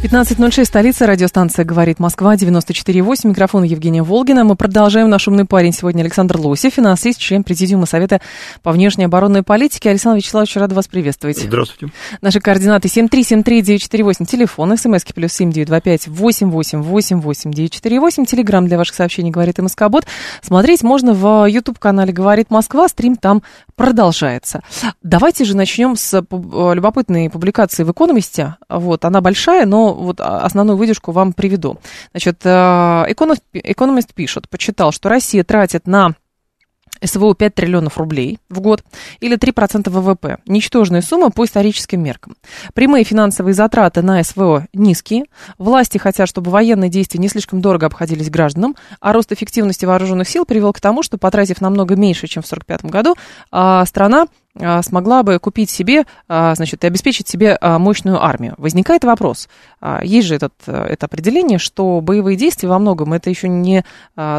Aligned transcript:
15.06, 0.00 0.64
столица, 0.64 1.08
радиостанция 1.08 1.64
«Говорит 1.64 1.98
Москва», 1.98 2.36
94.8, 2.36 3.30
микрофон 3.30 3.64
Евгения 3.64 4.04
Волгина. 4.04 4.44
Мы 4.44 4.54
продолжаем. 4.54 5.10
Наш 5.10 5.26
умный 5.26 5.44
парень 5.44 5.72
сегодня 5.72 6.02
Александр 6.02 6.38
Лосев, 6.38 6.72
финансист, 6.72 7.18
член 7.18 7.42
Президиума 7.42 7.84
Совета 7.84 8.20
по 8.62 8.70
внешней 8.70 9.06
оборонной 9.06 9.42
политике. 9.42 9.90
Александр 9.90 10.18
Вячеславович, 10.18 10.56
рад 10.56 10.72
вас 10.72 10.86
приветствовать. 10.86 11.38
Здравствуйте. 11.38 11.92
Наши 12.22 12.38
координаты 12.38 12.86
7373948, 12.86 14.24
телефон, 14.24 14.78
смски 14.78 15.12
плюс 15.12 15.32
7925 15.32 16.06
888 16.06 17.50
948, 17.50 18.24
телеграмм 18.24 18.68
для 18.68 18.78
ваших 18.78 18.94
сообщений 18.94 19.32
«Говорит 19.32 19.58
МСК-бот». 19.58 20.06
Смотреть 20.42 20.84
можно 20.84 21.12
в 21.12 21.46
YouTube-канале 21.46 22.12
«Говорит 22.12 22.52
Москва», 22.52 22.88
стрим 22.88 23.16
там 23.16 23.42
продолжается. 23.74 24.62
Давайте 25.02 25.44
же 25.44 25.56
начнем 25.56 25.96
с 25.96 26.22
любопытной 26.30 27.30
публикации 27.30 27.82
в 27.82 27.90
«Экономисте». 27.90 28.54
Вот, 28.68 29.04
она 29.04 29.20
большая, 29.20 29.66
но 29.66 29.87
вот 29.94 30.20
основную 30.20 30.76
выдержку 30.76 31.12
вам 31.12 31.32
приведу. 31.32 31.78
Значит, 32.12 32.40
Экономист, 32.40 33.42
Экономист 33.52 34.14
пишет, 34.14 34.48
почитал, 34.48 34.92
что 34.92 35.08
Россия 35.08 35.44
тратит 35.44 35.86
на 35.86 36.14
СВО 37.02 37.34
5 37.34 37.54
триллионов 37.54 37.98
рублей 37.98 38.38
в 38.48 38.60
год 38.60 38.82
или 39.20 39.36
3% 39.36 39.90
ВВП. 39.90 40.38
Ничтожная 40.46 41.02
сумма 41.02 41.30
по 41.30 41.44
историческим 41.44 42.02
меркам. 42.02 42.36
Прямые 42.74 43.04
финансовые 43.04 43.54
затраты 43.54 44.02
на 44.02 44.22
СВО 44.22 44.66
низкие. 44.72 45.24
Власти 45.58 45.98
хотят, 45.98 46.28
чтобы 46.28 46.50
военные 46.50 46.90
действия 46.90 47.20
не 47.20 47.28
слишком 47.28 47.60
дорого 47.60 47.86
обходились 47.86 48.30
гражданам, 48.30 48.76
а 49.00 49.12
рост 49.12 49.32
эффективности 49.32 49.84
вооруженных 49.84 50.28
сил 50.28 50.44
привел 50.44 50.72
к 50.72 50.80
тому, 50.80 51.02
что, 51.02 51.18
потратив 51.18 51.60
намного 51.60 51.96
меньше, 51.96 52.26
чем 52.26 52.42
в 52.42 52.46
1945 52.46 52.90
году, 52.90 53.16
а, 53.50 53.84
страна 53.86 54.22
а, 54.22 54.26
смогла 54.82 55.22
бы 55.22 55.38
купить 55.38 55.70
себе, 55.70 56.04
а, 56.28 56.54
значит, 56.54 56.84
и 56.84 56.86
обеспечить 56.86 57.28
себе 57.28 57.56
а, 57.60 57.78
мощную 57.78 58.22
армию. 58.22 58.54
Возникает 58.58 59.04
вопрос, 59.04 59.48
есть 60.02 60.26
же 60.26 60.34
этот, 60.34 60.54
это 60.66 61.06
определение, 61.06 61.58
что 61.58 62.00
боевые 62.00 62.36
действия 62.36 62.68
во 62.68 62.78
многом 62.78 63.12
это 63.12 63.30
еще 63.30 63.48
не 63.48 63.84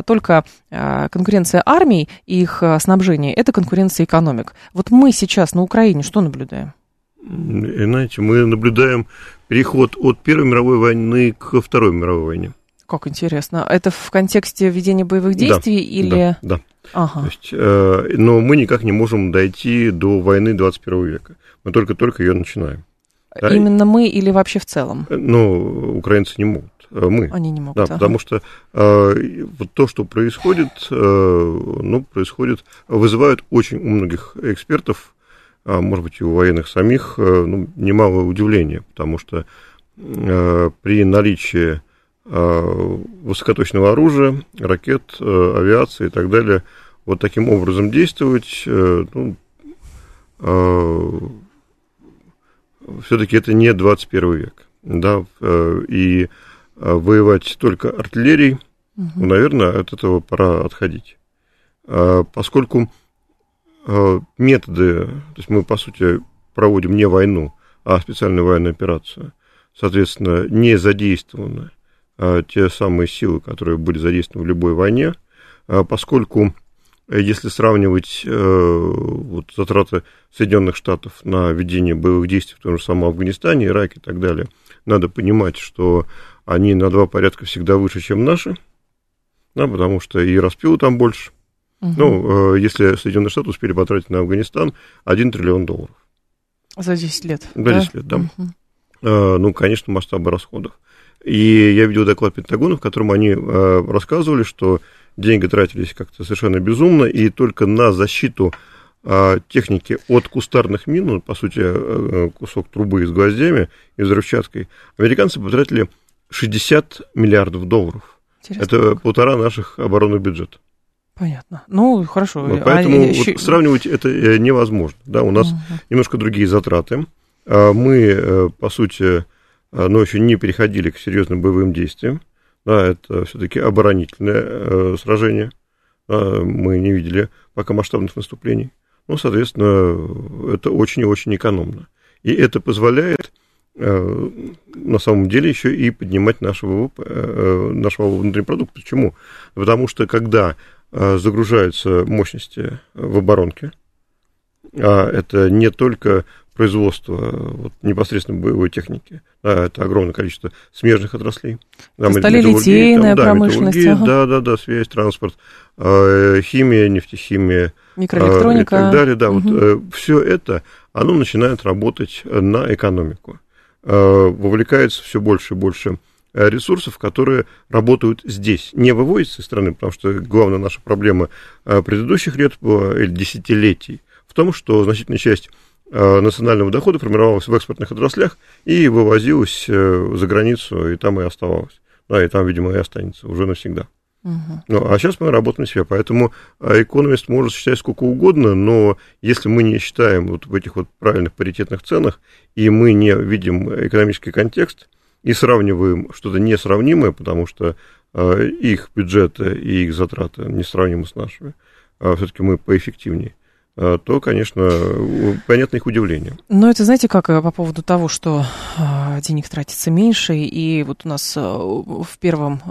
только 0.06 0.44
конкуренция 0.78 1.64
армий 1.66 2.10
и 2.26 2.42
их 2.42 2.64
снабжение, 2.80 3.34
это 3.34 3.52
конкуренция 3.52 4.06
экономик. 4.06 4.54
Вот 4.74 4.92
мы 4.92 5.12
сейчас 5.12 5.54
на 5.54 5.62
Украине 5.62 6.04
что 6.04 6.22
наблюдаем? 6.22 6.74
Знаете, 7.22 8.22
мы 8.22 8.46
наблюдаем 8.46 9.08
переход 9.48 9.96
от 9.98 10.20
Первой 10.20 10.46
мировой 10.46 10.78
войны 10.78 11.34
к 11.38 11.62
Второй 11.62 11.94
мировой 11.94 12.26
войне. 12.26 12.52
Как 12.90 13.06
интересно. 13.06 13.64
Это 13.70 13.92
в 13.92 14.10
контексте 14.10 14.70
ведения 14.70 15.06
боевых 15.06 15.36
действий 15.36 15.76
да, 15.76 15.82
или... 15.82 16.38
Да, 16.42 16.56
да. 16.56 16.60
Ага. 16.94 17.20
То 17.20 17.26
есть, 17.28 17.50
э, 17.52 18.16
но 18.18 18.40
мы 18.40 18.58
никак 18.58 18.84
не 18.84 18.92
можем 18.92 19.32
дойти 19.32 19.92
до 19.92 20.20
войны 20.20 20.56
21 20.56 21.06
века. 21.06 21.36
Мы 21.64 21.72
только-только 21.72 22.24
ее 22.24 22.34
начинаем. 22.34 22.84
Да? 23.40 23.50
Именно 23.50 23.86
мы 23.86 24.08
или 24.08 24.32
вообще 24.32 24.58
в 24.58 24.66
целом? 24.66 25.06
Ну, 25.10 25.98
украинцы 26.00 26.34
не 26.40 26.46
могут. 26.46 26.72
Э, 26.90 27.08
мы. 27.10 27.30
Они 27.32 27.52
не 27.52 27.62
могут. 27.62 27.76
Да, 27.76 27.84
ага. 27.84 27.94
потому 27.94 28.18
что 28.18 28.42
э, 28.74 29.44
вот 29.60 29.72
то, 29.74 29.88
что 29.88 30.04
происходит, 30.04 30.88
э, 30.90 30.96
ну, 31.84 32.04
происходит, 32.04 32.66
вызывает 32.88 33.44
очень 33.52 33.78
у 33.78 33.88
многих 33.88 34.36
экспертов, 34.42 35.14
а 35.64 35.80
может 35.80 36.04
быть, 36.04 36.22
и 36.22 36.24
у 36.24 36.34
военных 36.34 36.68
самих, 36.68 37.20
э, 37.20 37.44
ну, 37.46 37.68
немало 37.76 38.24
удивления, 38.24 38.82
потому 38.82 39.20
что 39.20 39.46
э, 39.98 40.72
при 40.82 41.04
наличии 41.04 41.74
Э, 41.76 41.89
высокоточного 42.30 43.92
оружия, 43.92 44.44
ракет, 44.60 45.16
э, 45.20 45.54
авиации 45.58 46.08
и 46.08 46.10
так 46.10 46.30
далее, 46.30 46.64
вот 47.06 47.20
таким 47.20 47.50
образом 47.50 47.90
действовать, 47.90 48.64
э, 48.68 49.06
ну, 49.14 49.36
все-таки 53.04 53.36
это 53.36 53.54
не 53.54 53.74
21 53.74 54.34
век, 54.34 54.68
да, 54.84 55.26
и 55.42 56.30
воевать 56.76 57.58
только 57.60 57.90
артиллерией, 57.90 58.58
угу. 58.96 59.26
наверное, 59.26 59.82
от 59.82 59.92
этого 59.92 60.22
пора 60.22 60.62
отходить. 60.64 61.18
Поскольку 61.86 62.90
методы, 64.38 65.08
то 65.08 65.36
есть 65.36 65.50
мы, 65.50 65.64
по 65.64 65.76
сути, 65.76 66.22
проводим 66.56 66.96
не 66.96 67.06
войну, 67.06 67.54
а 67.84 68.00
специальную 68.00 68.46
военную 68.46 68.72
операцию, 68.72 69.34
соответственно, 69.74 70.48
не 70.48 70.78
задействованы 70.78 71.72
Э, 71.72 71.79
те 72.48 72.70
самые 72.70 73.08
силы, 73.08 73.40
которые 73.40 73.78
были 73.78 73.98
задействованы 73.98 74.46
в 74.46 74.48
любой 74.48 74.74
войне, 74.74 75.14
э, 75.68 75.84
поскольку 75.88 76.54
э, 77.08 77.22
если 77.22 77.48
сравнивать 77.48 78.24
вот, 78.26 79.46
затраты 79.56 80.04
Соединенных 80.32 80.76
Штатов 80.76 81.24
на 81.24 81.52
ведение 81.52 81.96
боевых 81.96 82.28
действий 82.28 82.58
в 82.60 82.64
том 82.64 82.78
же 82.78 82.84
самом 82.84 83.06
Афганистане, 83.06 83.68
Ираке 83.68 83.96
и 83.98 84.02
так 84.02 84.20
далее, 84.20 84.48
надо 84.86 85.08
понимать, 85.08 85.58
что 85.58 86.06
они 86.46 86.74
на 86.74 86.90
два 86.90 87.08
порядка 87.08 87.46
всегда 87.46 87.78
выше, 87.78 88.02
чем 88.02 88.26
наши, 88.26 88.56
да, 89.56 89.68
потому 89.68 90.00
что 90.00 90.20
и 90.20 90.38
распилу 90.38 90.78
там 90.78 90.98
больше. 90.98 91.32
Угу. 91.82 91.94
Ну, 91.96 92.56
если 92.56 92.96
Соединенные 92.96 93.30
Штаты 93.30 93.50
успели 93.50 93.72
потратить 93.72 94.10
на 94.10 94.20
Афганистан 94.20 94.74
1 95.06 95.32
триллион 95.32 95.66
долларов. 95.66 95.96
За 96.76 96.98
10 96.98 97.26
лет. 97.26 97.48
За 97.56 97.74
10 97.74 97.92
да? 97.94 97.98
лет, 97.98 98.08
да. 98.08 98.18
Угу. 98.18 99.40
Ну, 99.40 99.54
конечно, 99.54 99.94
масштабы 99.94 100.30
расходов. 100.30 100.74
И 101.24 101.74
я 101.76 101.86
видел 101.86 102.06
доклад 102.06 102.34
Пентагона, 102.34 102.78
в 102.78 102.80
котором 102.80 103.12
они 103.12 103.30
э, 103.30 103.84
рассказывали, 103.88 104.44
что 104.44 104.82
деньги 105.18 105.48
тратились 105.48 105.94
как-то 105.94 106.24
совершенно 106.24 106.60
безумно, 106.60 107.06
и 107.06 107.30
только 107.30 107.66
на 107.66 107.92
защиту 107.92 108.54
э, 109.04 109.40
техники 109.50 109.98
от 110.08 110.30
кустарных 110.30 110.88
мин, 110.88 111.08
ну, 111.08 111.22
по 111.22 111.36
сути, 111.36 111.60
э, 111.62 112.30
кусок 112.38 112.70
трубы 112.70 113.06
с 113.06 113.12
гвоздями 113.12 113.70
и 113.98 114.04
взрывчаткой, 114.04 114.70
американцы 114.98 115.42
потратили 115.42 115.90
60 116.30 117.02
миллиардов 117.16 117.68
долларов. 117.68 118.20
Интересно. 118.42 118.64
Это 118.64 118.96
полтора 118.96 119.36
наших 119.36 119.78
оборонных 119.78 120.22
бюджета. 120.22 120.58
Понятно. 121.16 121.64
Ну, 121.68 122.06
хорошо. 122.06 122.46
Вот, 122.46 122.64
поэтому 122.64 122.96
а, 122.96 123.08
вот 123.08 123.16
еще... 123.16 123.38
сравнивать 123.38 123.86
это 123.86 124.40
невозможно. 124.40 124.98
Да, 125.06 125.24
у 125.24 125.32
нас 125.32 125.48
угу. 125.52 125.60
немножко 125.90 126.18
другие 126.18 126.48
затраты. 126.48 127.06
Мы, 127.46 128.52
по 128.58 128.70
сути, 128.70 129.04
а, 129.04 129.26
но 129.72 130.02
еще 130.02 130.20
не 130.20 130.36
переходили 130.36 130.90
к 130.90 130.98
серьезным 130.98 131.42
боевым 131.42 131.74
действиям. 131.74 132.22
Да, 132.66 132.86
это 132.86 133.26
все-таки 133.26 133.60
оборонительное 133.60 134.44
э, 134.44 134.96
сражение. 135.02 135.52
Да, 136.08 136.42
мы 136.42 136.80
не 136.80 136.92
видели 136.92 137.30
пока 137.54 137.74
масштабных 137.74 138.16
наступлений. 138.16 138.72
Ну, 139.08 139.18
соответственно, 139.18 140.54
это 140.54 140.72
очень 140.72 141.04
и 141.04 141.06
очень 141.06 141.36
экономно. 141.36 141.88
И 142.22 142.34
это 142.34 142.60
позволяет 142.60 143.32
э, 143.76 144.30
на 144.76 145.00
самом 145.00 145.30
деле 145.30 145.50
еще 145.50 145.76
и 145.76 145.90
поднимать 145.90 146.42
нашего, 146.42 146.92
э, 146.98 147.72
нашего 147.74 148.16
внутреннего 148.16 148.46
продукта. 148.46 148.82
Почему? 148.82 149.16
Потому 149.54 149.88
что 149.88 150.08
когда 150.08 150.56
загружаются 150.92 152.04
мощности 152.08 152.80
в 152.96 153.20
оборонке, 153.20 153.72
а 154.74 155.10
это 155.10 155.50
не 155.50 155.70
только 155.70 156.26
производства 156.60 157.16
вот, 157.16 157.72
непосредственно 157.84 158.38
боевой 158.42 158.70
техники. 158.70 159.22
Да, 159.42 159.68
это 159.68 159.82
огромное 159.82 160.12
количество 160.12 160.52
смежных 160.74 161.14
отраслей. 161.14 161.58
Там 161.96 162.12
Сталелитейная 162.12 163.16
там, 163.16 163.28
промышленность. 163.28 163.82
Да, 163.82 163.94
ага. 163.94 164.06
да, 164.06 164.26
да, 164.26 164.42
да, 164.42 164.58
связь, 164.58 164.90
транспорт, 164.90 165.36
э, 165.78 166.42
химия, 166.44 166.90
нефтехимия. 166.90 167.72
Микроэлектроника. 167.96 168.76
Э, 168.76 168.80
и 168.80 168.82
так 168.82 168.92
далее, 168.92 169.16
да, 169.16 169.32
угу. 169.32 169.40
вот 169.40 169.64
э, 169.64 169.80
все 169.94 170.20
это, 170.22 170.62
оно 170.92 171.14
начинает 171.14 171.64
работать 171.64 172.24
на 172.26 172.74
экономику. 172.74 173.40
Вовлекается 173.84 175.02
все 175.02 175.22
больше 175.22 175.54
и 175.54 175.58
больше 175.58 175.98
ресурсов, 176.34 176.98
которые 176.98 177.46
работают 177.70 178.20
здесь, 178.26 178.72
не 178.74 178.92
выводятся 178.92 179.42
из 179.42 179.46
страны, 179.46 179.74
потому 179.74 179.94
что 179.94 180.12
главная 180.12 180.60
наша 180.60 180.82
проблема 180.82 181.30
предыдущих 181.64 182.36
лет 182.36 182.56
была, 182.60 183.00
или 183.00 183.12
десятилетий 183.12 184.02
в 184.28 184.34
том, 184.34 184.52
что 184.52 184.84
значительная 184.84 185.18
часть 185.18 185.50
Э, 185.50 185.69
национального 185.92 186.72
дохода 186.72 187.00
формировалась 187.00 187.48
в 187.48 187.54
экспортных 187.54 187.92
отраслях 187.92 188.38
и 188.66 188.88
вывозилась 188.88 189.66
э, 189.68 190.14
за 190.16 190.28
границу, 190.28 190.92
и 190.92 190.98
там 190.98 191.20
и 191.20 191.24
оставалась. 191.24 191.82
Да, 192.08 192.24
и 192.24 192.28
там, 192.28 192.46
видимо, 192.46 192.72
и 192.72 192.78
останется 192.78 193.28
уже 193.28 193.46
навсегда. 193.46 193.88
Угу. 194.24 194.64
Ну, 194.68 194.92
а 194.92 195.00
сейчас 195.00 195.20
мы 195.20 195.32
работаем 195.32 195.64
на 195.64 195.68
себя, 195.68 195.86
поэтому 195.86 196.32
э, 196.60 196.84
экономист 196.84 197.30
может 197.30 197.54
считать 197.54 197.80
сколько 197.80 198.04
угодно, 198.04 198.54
но 198.54 198.98
если 199.22 199.50
мы 199.50 199.64
не 199.64 199.80
считаем 199.80 200.28
вот 200.28 200.46
в 200.46 200.54
этих 200.54 200.76
вот 200.76 200.88
правильных 201.00 201.34
паритетных 201.34 201.82
ценах, 201.84 202.20
и 202.56 202.70
мы 202.70 202.94
не 202.94 203.14
видим 203.14 203.74
экономический 203.74 204.32
контекст, 204.32 204.90
и 205.24 205.34
сравниваем 205.34 206.12
что-то 206.14 206.40
несравнимое, 206.40 207.12
потому 207.12 207.46
что 207.46 207.76
их 208.16 208.90
бюджеты 208.96 209.54
и 209.54 209.84
их 209.84 209.94
затраты 209.94 210.44
несравнимы 210.44 211.06
с 211.06 211.14
нашими, 211.14 211.54
а 212.00 212.16
все-таки 212.16 212.42
мы 212.42 212.58
поэффективнее, 212.58 213.34
Э, 213.34 213.39
то, 213.80 214.20
конечно, 214.20 214.70
понятно 215.48 215.78
их 215.78 215.86
удивление. 215.86 216.38
Но 216.50 216.70
это, 216.70 216.84
знаете, 216.84 217.08
как 217.08 217.30
э, 217.30 217.42
по 217.42 217.52
поводу 217.52 217.82
того, 217.82 218.08
что 218.08 218.46
э, 218.78 219.22
денег 219.22 219.48
тратится 219.48 219.90
меньше, 219.90 220.36
и 220.36 220.84
вот 220.84 221.02
у 221.06 221.10
нас 221.10 221.36
в 221.36 222.18
первом, 222.20 222.62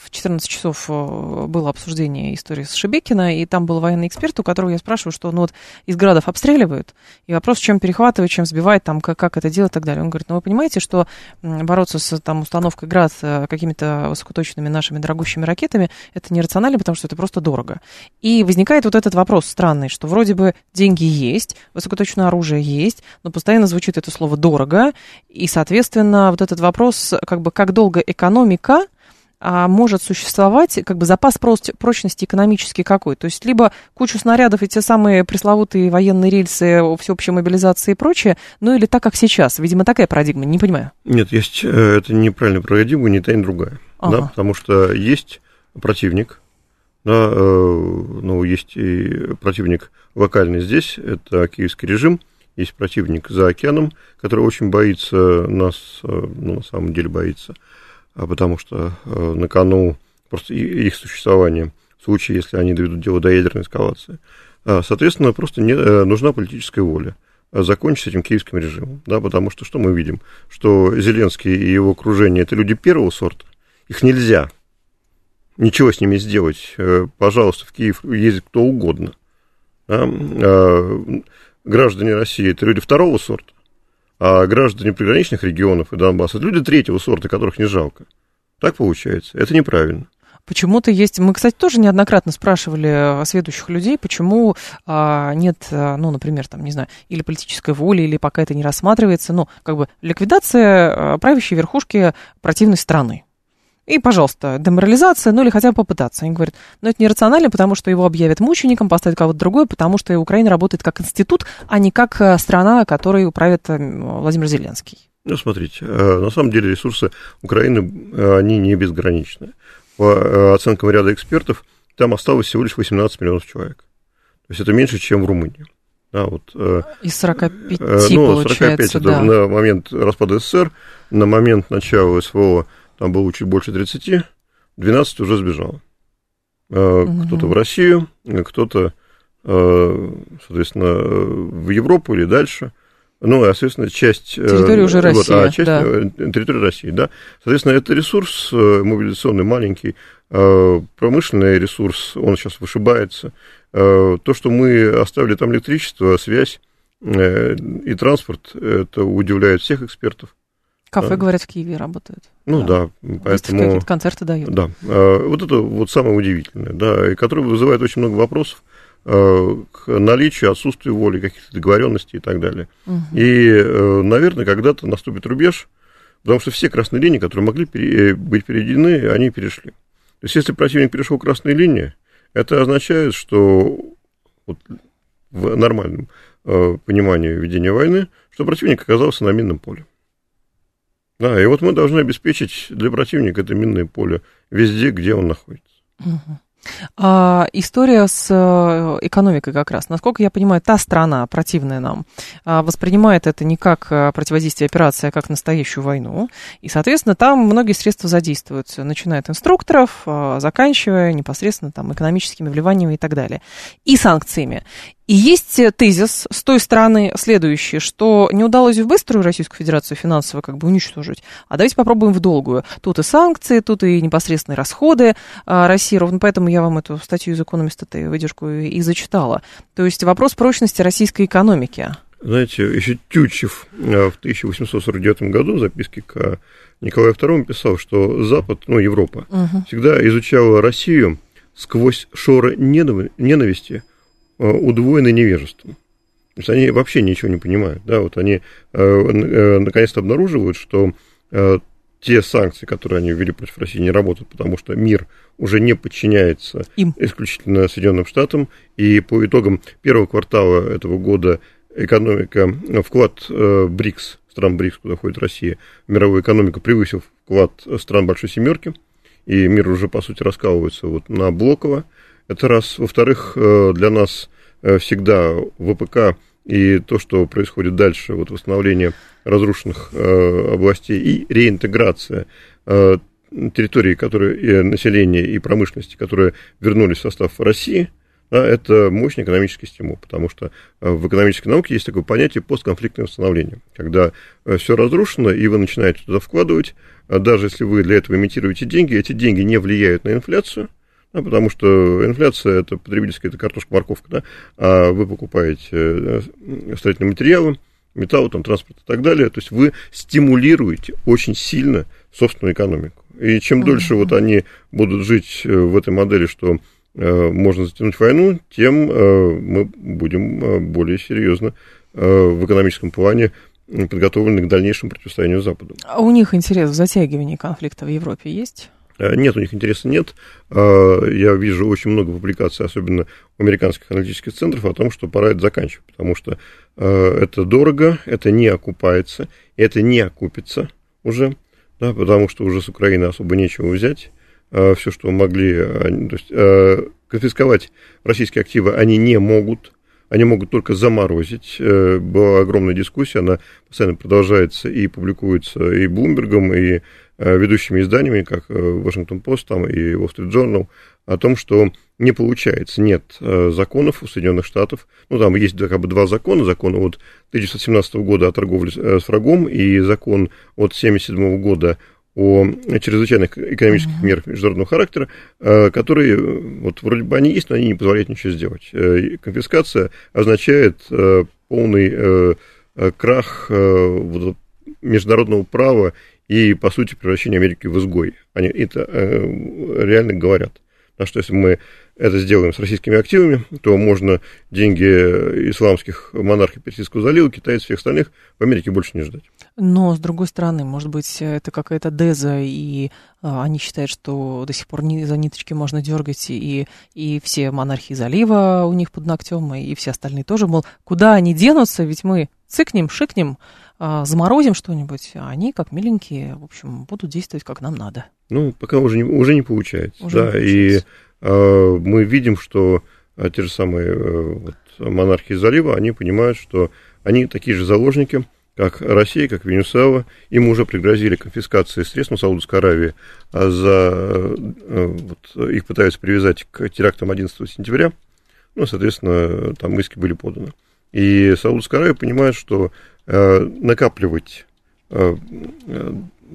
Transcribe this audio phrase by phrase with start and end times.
[0.11, 4.77] 14 часов было обсуждение истории с Шебекина, и там был военный эксперт, у которого я
[4.77, 5.53] спрашиваю, что ну вот
[5.85, 6.93] из градов обстреливают,
[7.27, 10.03] и вопрос, чем перехватывать, чем сбивать, там, как, как это делать и так далее.
[10.03, 11.07] Он говорит, ну вы понимаете, что
[11.41, 17.15] бороться с там, установкой град какими-то высокоточными нашими дорогущими ракетами, это нерационально, потому что это
[17.15, 17.79] просто дорого.
[18.21, 23.31] И возникает вот этот вопрос странный, что вроде бы деньги есть, высокоточное оружие есть, но
[23.31, 24.91] постоянно звучит это слово «дорого»,
[25.29, 28.85] и, соответственно, вот этот вопрос, как бы, как долго экономика
[29.41, 33.15] может существовать, как бы запас прочности экономический какой.
[33.15, 38.37] То есть либо кучу снарядов и те самые пресловутые военные рельсы, всеобщей мобилизации и прочее,
[38.59, 39.59] ну или так, как сейчас.
[39.59, 40.91] Видимо, такая парадигма, не понимаю.
[41.05, 43.79] Нет, есть, э, это неправильная парадигма, ни та, ни другая.
[43.97, 44.17] Ага.
[44.17, 45.41] Да, потому что есть
[45.79, 46.39] противник,
[47.03, 52.19] да, э, ну, есть и противник локальный здесь, это киевский режим,
[52.55, 55.15] есть противник за океаном, который очень боится
[55.47, 57.55] нас, э, ну, на самом деле боится, а
[58.13, 59.97] потому что э, на кону
[60.29, 64.19] просто их существование в случае, если они доведут дело до ядерной эскалации.
[64.65, 67.15] А, соответственно, просто не, нужна политическая воля
[67.51, 70.21] закончить с этим киевским режимом, да, потому что что мы видим?
[70.49, 73.45] Что Зеленский и его окружение– это люди первого сорта,
[73.87, 74.49] их нельзя
[75.57, 76.73] ничего с ними сделать.
[76.77, 79.13] Э, пожалуйста, в Киев ездит кто угодно.
[79.87, 80.03] Да?
[80.05, 81.21] А,
[81.63, 83.53] граждане России– это люди второго сорта,
[84.23, 88.05] а граждане приграничных регионов и Донбасса– это люди третьего сорта, которых не жалко.
[88.59, 89.35] Так получается.
[89.35, 90.05] Это неправильно.
[90.45, 91.17] Почему-то есть...
[91.17, 96.71] Мы, кстати, тоже неоднократно спрашивали следующих людей, почему а, нет, а, ну, например, там, не
[96.71, 101.57] знаю, или политической воли, или пока это не рассматривается, ну, как бы ликвидация а, правящей
[101.57, 103.23] верхушки противной страны.
[103.91, 106.23] И, пожалуйста, деморализация, ну или хотя бы попытаться.
[106.23, 110.17] Они говорят, но это нерационально, потому что его объявят мучеником, поставят кого-то другое, потому что
[110.17, 114.97] Украина работает как институт, а не как э, страна, которой управит э, Владимир Зеленский.
[115.25, 117.11] Ну, смотрите, э, на самом деле ресурсы
[117.41, 117.79] Украины,
[118.37, 119.49] они не безграничны.
[119.97, 121.65] По оценкам ряда экспертов,
[121.97, 123.79] там осталось всего лишь 18 миллионов человек.
[124.47, 125.65] То есть это меньше, чем в Румынии.
[126.13, 126.55] Да, вот,
[127.01, 127.79] Из 45,
[128.11, 129.21] ну, 45 это да.
[129.21, 130.71] на момент распада СССР,
[131.09, 132.67] на момент начала СВО
[133.01, 134.25] там было чуть больше 30,
[134.77, 135.81] 12 уже сбежало.
[136.69, 137.23] Угу.
[137.25, 138.07] Кто-то в Россию,
[138.45, 138.93] кто-то,
[139.43, 140.09] э,
[140.45, 142.73] соответственно, в Европу или дальше.
[143.19, 144.37] Ну, соответственно, часть...
[144.37, 145.81] Э, территория уже России, вот, а часть да.
[145.81, 147.09] территории России, да.
[147.43, 149.95] Соответственно, это ресурс мобилизационный маленький,
[150.29, 153.33] промышленный ресурс, он сейчас вышибается.
[153.71, 156.61] То, что мы оставили там электричество, связь
[157.01, 160.35] и транспорт, это удивляет всех экспертов.
[160.91, 162.25] Кафе, говорят, в Киеве работают.
[162.45, 163.63] Ну да, да поэтому...
[163.63, 164.49] Какие-то концерты дают.
[164.49, 168.61] Да, а, вот это вот самое удивительное, да, и которое вызывает очень много вопросов
[169.05, 172.67] а, к наличию, отсутствию воли, каких-то договоренностей и так далее.
[172.85, 173.17] Угу.
[173.17, 175.69] И, э, наверное, когда-то наступит рубеж,
[176.23, 178.13] потому что все красные линии, которые могли пере...
[178.13, 179.71] быть перейдены, они перешли.
[179.71, 181.93] То есть, если противник перешел красные линии,
[182.33, 183.79] это означает, что
[184.45, 184.57] вот
[185.31, 186.09] в нормальном
[186.43, 189.85] э, понимании ведения войны, что противник оказался на минном поле.
[191.21, 195.69] Да, и вот мы должны обеспечить для противника это минное поле везде, где он находится.
[196.97, 199.89] А, история с э, экономикой как раз.
[199.89, 202.05] Насколько я понимаю, та страна, противная нам,
[202.45, 206.29] а, воспринимает это не как э, противодействие операции, а как настоящую войну.
[206.61, 212.95] И, соответственно, там многие средства задействуются, начиная от инструкторов, а, заканчивая непосредственно там, экономическими вливаниями
[212.95, 213.41] и так далее.
[213.83, 214.63] И санкциями.
[215.11, 220.39] И есть тезис с той стороны следующий, что не удалось в быструю Российскую Федерацию финансово
[220.39, 222.63] как бы уничтожить, а давайте попробуем в долгую.
[222.79, 225.15] Тут и санкции, тут и непосредственные расходы
[225.45, 225.97] а, России.
[225.97, 229.41] Ровно поэтому я вам эту статью из экономиста выдержку и зачитала.
[229.75, 231.89] То есть вопрос прочности российской экономики.
[232.21, 236.39] Знаете, еще Тютчев а, в 1849 году в записке к
[236.79, 239.65] Николаю II писал, что Запад, ну, Европа, угу.
[239.67, 241.19] всегда изучала Россию
[241.53, 243.90] сквозь шоры ненависти, Э,
[244.49, 245.75] удвоены невежеством.
[246.35, 247.83] То есть они вообще ничего не понимают.
[247.85, 247.99] Да?
[248.01, 248.41] Вот они э,
[248.73, 250.93] э, наконец-то обнаруживают, что
[252.01, 255.07] те санкции, которые они ввели против России, не работают, потому что мир
[255.37, 256.93] уже не подчиняется Им.
[256.97, 258.49] исключительно Соединенным Штатам.
[258.75, 261.39] И по итогам первого квартала этого года
[261.73, 265.57] экономика, вклад БРИКС, стран БРИКС, куда входит Россия,
[265.87, 268.73] в мировую экономику превысил вклад стран Большой Семерки.
[269.25, 271.85] И мир уже, по сути, раскалывается вот на блоково.
[272.27, 272.77] Это раз.
[272.77, 274.29] Во-вторых, э, для нас
[274.61, 282.25] э, всегда ВПК и то, что происходит дальше, вот восстановление разрушенных э, областей и реинтеграция
[282.65, 287.89] территории, которые, населения и промышленности, которые вернулись в состав России,
[288.29, 293.59] да, это мощный экономический стимул, потому что в экономической науке есть такое понятие постконфликтное восстановление,
[293.75, 294.11] когда
[294.57, 296.75] все разрушено, и вы начинаете туда вкладывать,
[297.07, 300.69] а даже если вы для этого имитируете деньги, эти деньги не влияют на инфляцию,
[301.13, 304.23] да, потому что инфляция это потребительская, это картошка-морковка, да,
[304.57, 306.21] а вы покупаете э,
[306.77, 307.59] строительные материалы,
[307.95, 313.03] металл, там, транспорт и так далее, то есть вы стимулируете очень сильно собственную экономику.
[313.19, 316.57] И чем дольше вот они будут жить э, в этой модели, что
[316.95, 321.53] э, можно затянуть войну, тем мы будем более серьезно
[321.93, 323.33] в экономическом плане
[323.67, 325.75] подготовлены к дальнейшему противостоянию Западу.
[325.85, 328.69] А у них интерес в затягивании конфликта в Европе есть?
[328.97, 330.15] Э, нет, у них интереса нет.
[330.49, 333.07] Э, я вижу очень много публикаций, особенно
[333.37, 336.37] у американских аналитических центров, о том, что пора это заканчивать, потому что
[336.77, 340.69] э, это дорого, это не окупается, это не окупится
[341.03, 341.35] уже,
[341.79, 344.11] да, потому что уже с Украины особо нечего взять.
[344.51, 347.71] Все, что могли, то есть, конфисковать
[348.03, 349.71] российские активы они не могут,
[350.11, 351.55] они могут только заморозить.
[351.59, 356.81] Была огромная дискуссия, она постоянно продолжается и публикуется и Блумбергом, и
[357.23, 360.65] Э, ведущими изданиями, как Washington Post там, и Wall Street Journal,
[361.05, 364.87] о том, что не получается, нет э, законов у Соединенных Штатов.
[365.09, 366.45] Ну, там есть как бы два закона.
[366.45, 366.95] Закон от
[367.29, 371.77] 1917 года о торговле э, с врагом и закон от 1977 года
[372.15, 372.45] о
[372.79, 374.05] чрезвычайных экономических uh-huh.
[374.05, 375.07] мерах международного характера,
[375.39, 378.71] которые, вот вроде бы они есть, но они не позволяют ничего сделать.
[379.21, 380.77] Конфискация означает
[381.47, 382.35] полный
[382.97, 383.49] крах
[384.81, 385.93] международного права
[386.27, 388.13] и, по сути, превращение Америки в изгой.
[388.33, 390.61] Они это э, реально говорят.
[390.97, 391.59] А что если мы
[391.97, 394.83] это сделаем с российскими активами, то можно деньги
[395.49, 399.23] исламских монархов Персидского залива, китайцев и всех остальных в Америке больше не ждать.
[399.57, 402.89] Но, с другой стороны, может быть, это какая-то деза, и
[403.21, 407.51] а, они считают, что до сих пор не, за ниточки можно дергать, и, и все
[407.51, 411.83] монархии залива у них под ногтем, и, и все остальные тоже, мол, куда они денутся,
[411.83, 413.37] ведь мы цыкнем, шикнем,
[413.77, 418.05] а, заморозим что-нибудь, а они, как миленькие, в общем, будут действовать как нам надо.
[418.29, 420.05] Ну, пока уже не, уже не получается.
[420.05, 420.85] Уже да, не получается.
[421.21, 422.83] и э, мы видим, что
[423.17, 426.71] э, те же самые э, вот, монархии залива, они понимают, что
[427.03, 430.05] они такие же заложники, как Россия, как Венесуэла.
[430.29, 432.93] Им уже пригрозили конфискацией средств на Саудовской Аравии,
[433.31, 437.91] а за, э, вот, их пытаются привязать к терактам 11 сентября.
[438.55, 440.53] Ну, соответственно, там иски были поданы.
[440.91, 442.71] И Саудовская Аравия понимает, что
[443.07, 444.45] Э, накапливать
[444.91, 445.15] э,
[445.67, 445.93] э,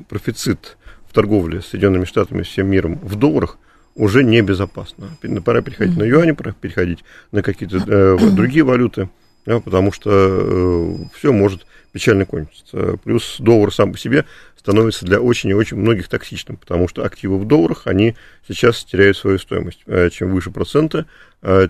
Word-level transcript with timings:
профицит 0.08 0.76
в 1.08 1.14
торговле 1.14 1.62
с 1.62 1.68
Соединенными 1.68 2.04
Штатами, 2.04 2.42
всем 2.42 2.66
миром 2.66 2.98
в 3.02 3.14
долларах 3.14 3.56
уже 3.94 4.24
небезопасно. 4.24 5.16
Пора 5.44 5.62
переходить 5.62 5.96
на 5.96 6.02
юани, 6.02 6.32
пора 6.32 6.52
переходить 6.52 7.04
на 7.30 7.42
какие-то 7.42 8.18
другие 8.32 8.64
валюты, 8.64 9.08
потому 9.44 9.92
что 9.92 10.98
все 11.14 11.32
может 11.32 11.66
печально 11.96 12.26
кончиться. 12.26 12.98
Плюс 13.04 13.36
доллар 13.38 13.72
сам 13.72 13.92
по 13.92 13.98
себе 13.98 14.26
становится 14.58 15.06
для 15.06 15.18
очень 15.18 15.48
и 15.48 15.54
очень 15.54 15.78
многих 15.78 16.08
токсичным, 16.08 16.58
потому 16.58 16.88
что 16.88 17.04
активы 17.04 17.38
в 17.38 17.46
долларах, 17.46 17.86
они 17.86 18.16
сейчас 18.46 18.84
теряют 18.84 19.16
свою 19.16 19.38
стоимость. 19.38 19.80
Чем 20.12 20.32
выше 20.32 20.50
проценты, 20.50 21.06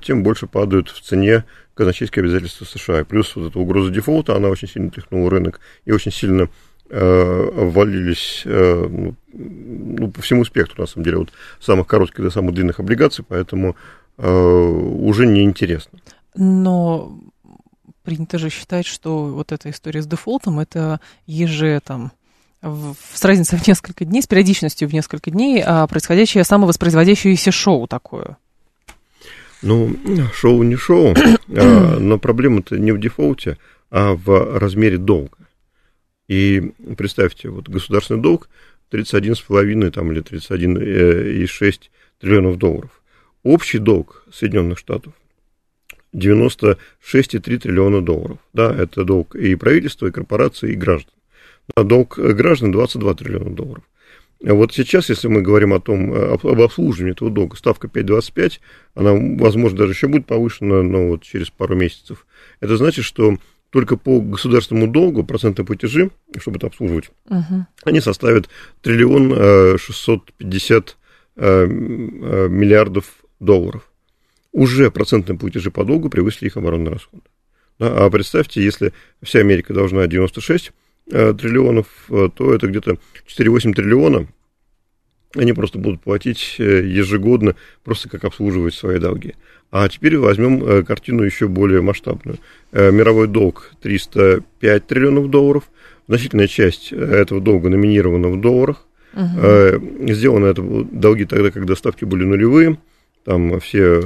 тем 0.03 0.25
больше 0.25 0.49
падают 0.49 0.89
в 0.89 1.01
цене 1.01 1.45
казначейские 1.75 2.25
обязательства 2.25 2.65
США. 2.65 3.05
Плюс 3.05 3.37
вот 3.37 3.51
эта 3.51 3.59
угроза 3.61 3.93
дефолта, 3.93 4.35
она 4.35 4.49
очень 4.49 4.67
сильно 4.67 4.91
тряхнула 4.91 5.31
рынок 5.31 5.61
и 5.85 5.93
очень 5.93 6.11
сильно 6.11 6.49
э, 6.89 7.51
ввалились 7.55 8.43
э, 8.47 8.89
ну, 8.91 9.15
ну, 9.33 10.11
по 10.11 10.23
всему 10.23 10.45
спектру, 10.45 10.83
на 10.83 10.87
самом 10.87 11.05
деле, 11.05 11.19
от 11.19 11.29
самых 11.61 11.87
коротких 11.87 12.25
до 12.25 12.31
самых 12.31 12.55
длинных 12.55 12.81
облигаций, 12.81 13.25
поэтому 13.29 13.77
э, 14.19 14.29
уже 14.29 15.27
неинтересно. 15.27 16.01
Но 16.35 17.19
принято 18.07 18.39
же 18.39 18.49
считать, 18.49 18.87
что 18.87 19.27
вот 19.27 19.51
эта 19.51 19.69
история 19.69 20.01
с 20.01 20.07
дефолтом, 20.07 20.61
это 20.61 21.01
еже 21.27 21.81
там 21.85 22.13
в, 22.63 22.95
с 23.13 23.25
разницей 23.25 23.59
в 23.59 23.67
несколько 23.67 24.05
дней, 24.05 24.23
с 24.23 24.29
периодичностью 24.29 24.89
в 24.89 24.95
несколько 24.95 25.31
дней, 25.33 25.61
а 25.65 25.87
происходящее 25.89 26.45
самовоспроизводящееся 26.45 27.51
шоу 27.51 27.89
такое. 27.89 28.39
Ну, 29.61 29.97
шоу 30.33 30.63
не 30.63 30.77
шоу, 30.77 31.15
а, 31.49 31.99
но 31.99 32.19
проблема-то 32.19 32.79
не 32.79 32.93
в 32.93 33.01
дефолте, 33.01 33.59
а 33.91 34.15
в 34.15 34.59
размере 34.59 34.99
долга. 34.99 35.37
И 36.29 36.73
представьте, 36.97 37.49
вот 37.49 37.69
государственный 37.69 38.23
долг 38.23 38.49
31,5 38.93 39.91
там, 39.91 40.13
или 40.13 40.23
31,6 40.23 41.81
триллионов 42.21 42.57
долларов. 42.57 43.03
Общий 43.43 43.79
долг 43.79 44.25
Соединенных 44.33 44.79
Штатов 44.79 45.13
96,3 46.17 47.59
триллиона 47.59 48.01
долларов. 48.01 48.39
Да, 48.53 48.75
это 48.75 49.05
долг 49.05 49.35
и 49.35 49.55
правительства, 49.55 50.07
и 50.07 50.11
корпораций, 50.11 50.73
и 50.73 50.77
граждан. 50.77 51.13
А 51.75 51.85
долг 51.85 52.19
граждан 52.19 52.73
22 52.73 53.15
триллиона 53.15 53.51
долларов. 53.51 53.85
Вот 54.41 54.75
сейчас, 54.75 55.09
если 55.09 55.29
мы 55.29 55.41
говорим 55.41 55.73
о 55.73 55.81
том, 55.81 56.13
э, 56.13 56.35
об 56.35 56.61
обслуживании 56.61 57.13
этого 57.13 57.31
долга, 57.31 57.57
ставка 57.57 57.89
5,25, 57.89 58.61
она, 58.95 59.15
возможно, 59.39 59.79
даже 59.79 59.93
еще 59.93 60.09
будет 60.09 60.27
повышена, 60.27 60.83
но 60.83 61.09
вот 61.09 61.23
через 61.23 61.49
пару 61.49 61.75
месяцев. 61.75 62.27
Это 62.61 62.77
значит, 62.77 63.05
что 63.05 63.39
только 63.71 63.97
по 63.97 64.21
государственному 64.21 64.93
долгу 64.93 65.25
процентные 65.25 65.65
платежи, 65.65 66.11
чтобы 66.39 66.59
это 66.59 66.69
обслуживать, 66.69 67.11
uh-huh. 67.29 67.65
они 67.85 68.01
составят 68.01 68.49
триллион 68.83 69.79
650 69.79 70.97
э, 71.37 71.65
э, 71.67 72.49
миллиардов 72.49 73.25
долларов. 73.41 73.91
Уже 74.57 74.91
процентные 74.91 75.39
платежи 75.39 75.71
по 75.71 75.85
долгу 75.85 76.09
превысили 76.09 76.49
их 76.49 76.57
оборонные 76.57 76.93
расходы. 76.93 77.25
Да, 77.79 78.07
а 78.07 78.11
представьте, 78.11 78.63
если 78.63 78.93
вся 79.23 79.41
Америка 79.41 79.75
должна 79.75 80.07
96 80.07 80.73
Э, 81.09 81.33
триллионов, 81.39 81.87
э, 82.11 82.29
то 82.35 82.53
это 82.53 82.67
где-то 82.67 82.99
4-8 83.29 83.75
триллиона. 83.75 84.27
Они 85.37 85.53
просто 85.53 85.79
будут 85.79 86.01
платить 86.01 86.57
э, 86.59 86.83
ежегодно, 86.85 87.55
просто 87.85 88.09
как 88.09 88.25
обслуживать 88.25 88.75
свои 88.75 88.99
долги. 88.99 89.35
А 89.71 89.89
теперь 89.89 90.19
возьмем 90.19 90.85
картину 90.85 91.23
еще 91.23 91.47
более 91.49 91.81
масштабную. 91.81 92.39
Мировой 92.73 93.29
долг 93.29 93.73
305 93.83 94.87
триллионов 94.87 95.29
долларов. 95.31 95.65
Значительная 96.09 96.47
часть 96.47 96.93
этого 96.93 97.41
долга 97.41 97.69
номинирована 97.69 98.29
в 98.29 98.41
долларах. 98.41 98.87
Угу. 99.15 100.13
Сделано 100.13 100.47
это 100.47 100.63
долги 100.63 101.25
тогда, 101.25 101.51
когда 101.51 101.75
ставки 101.75 102.05
были 102.05 102.25
нулевые. 102.25 102.79
Там 103.27 103.59
все 103.59 104.01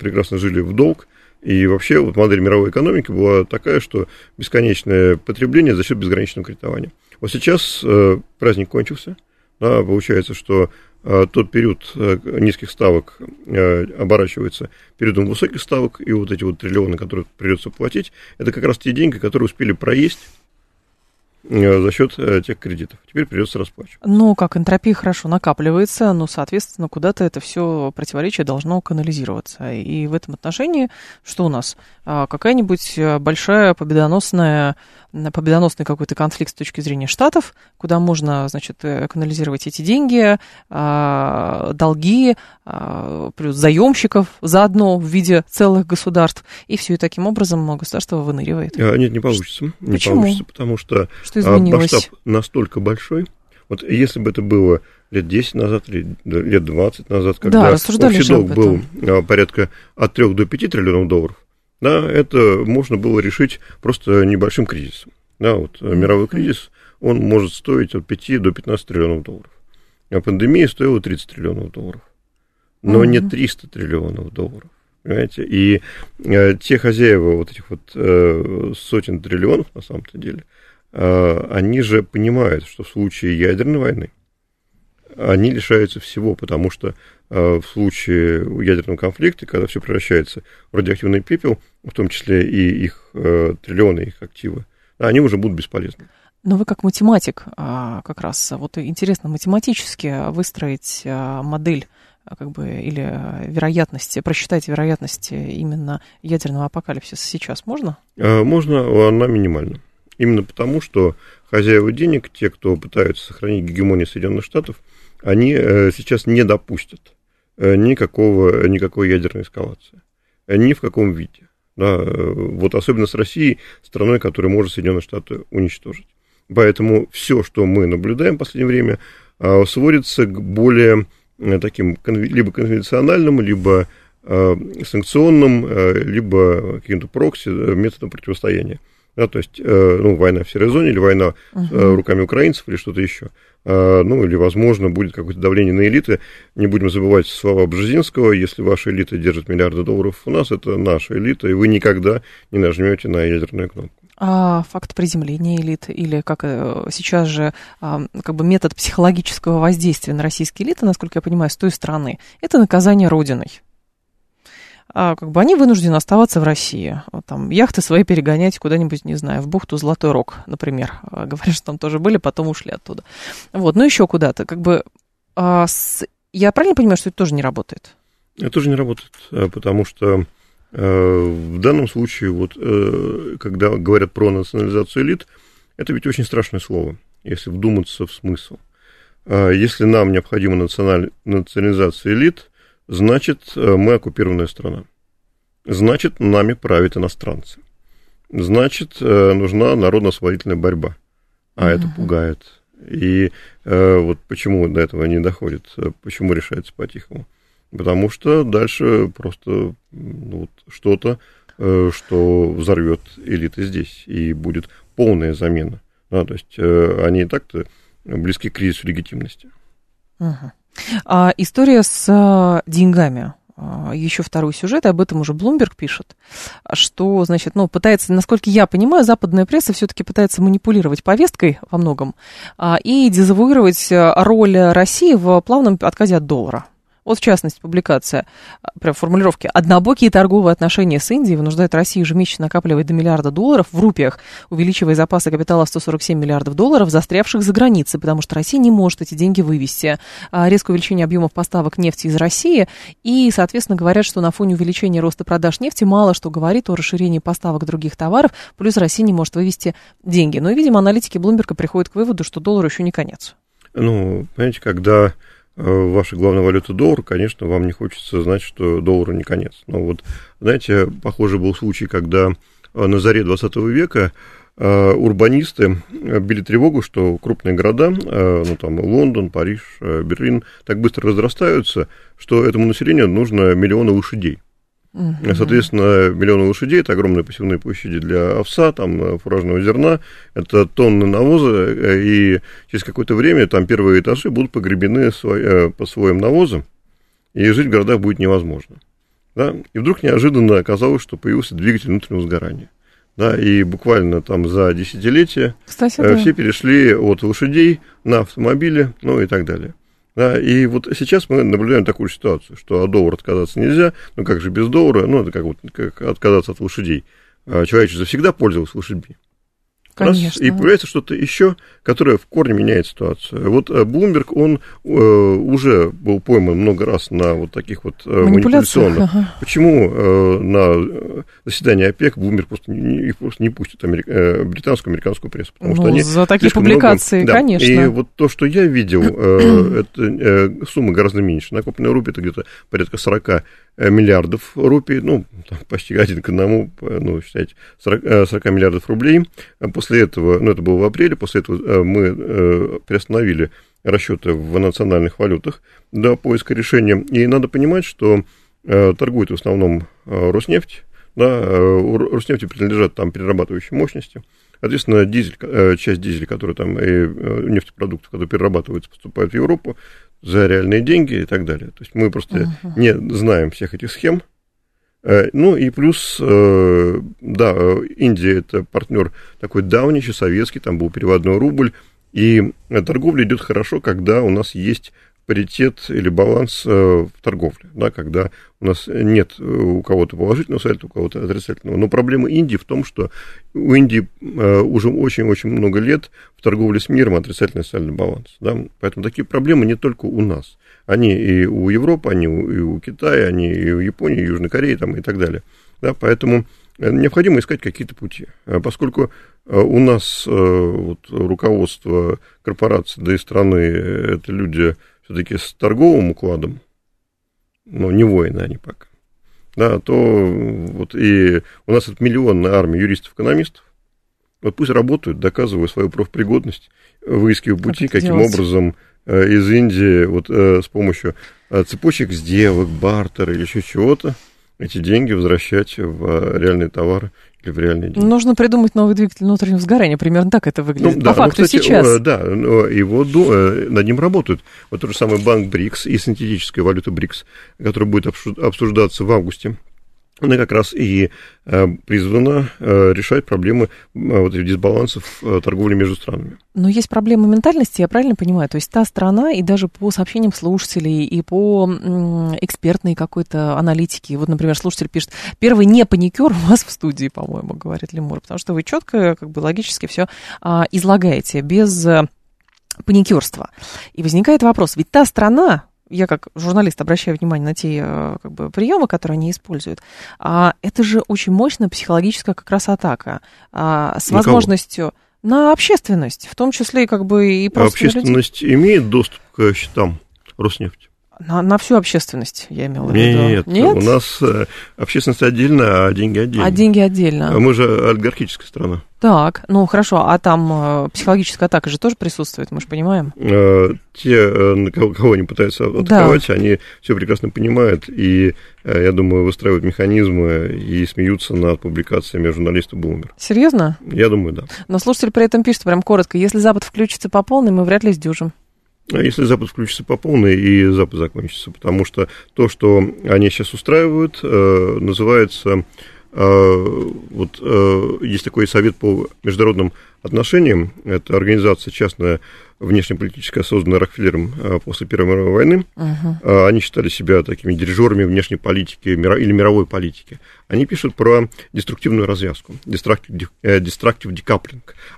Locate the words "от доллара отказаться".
312.84-313.58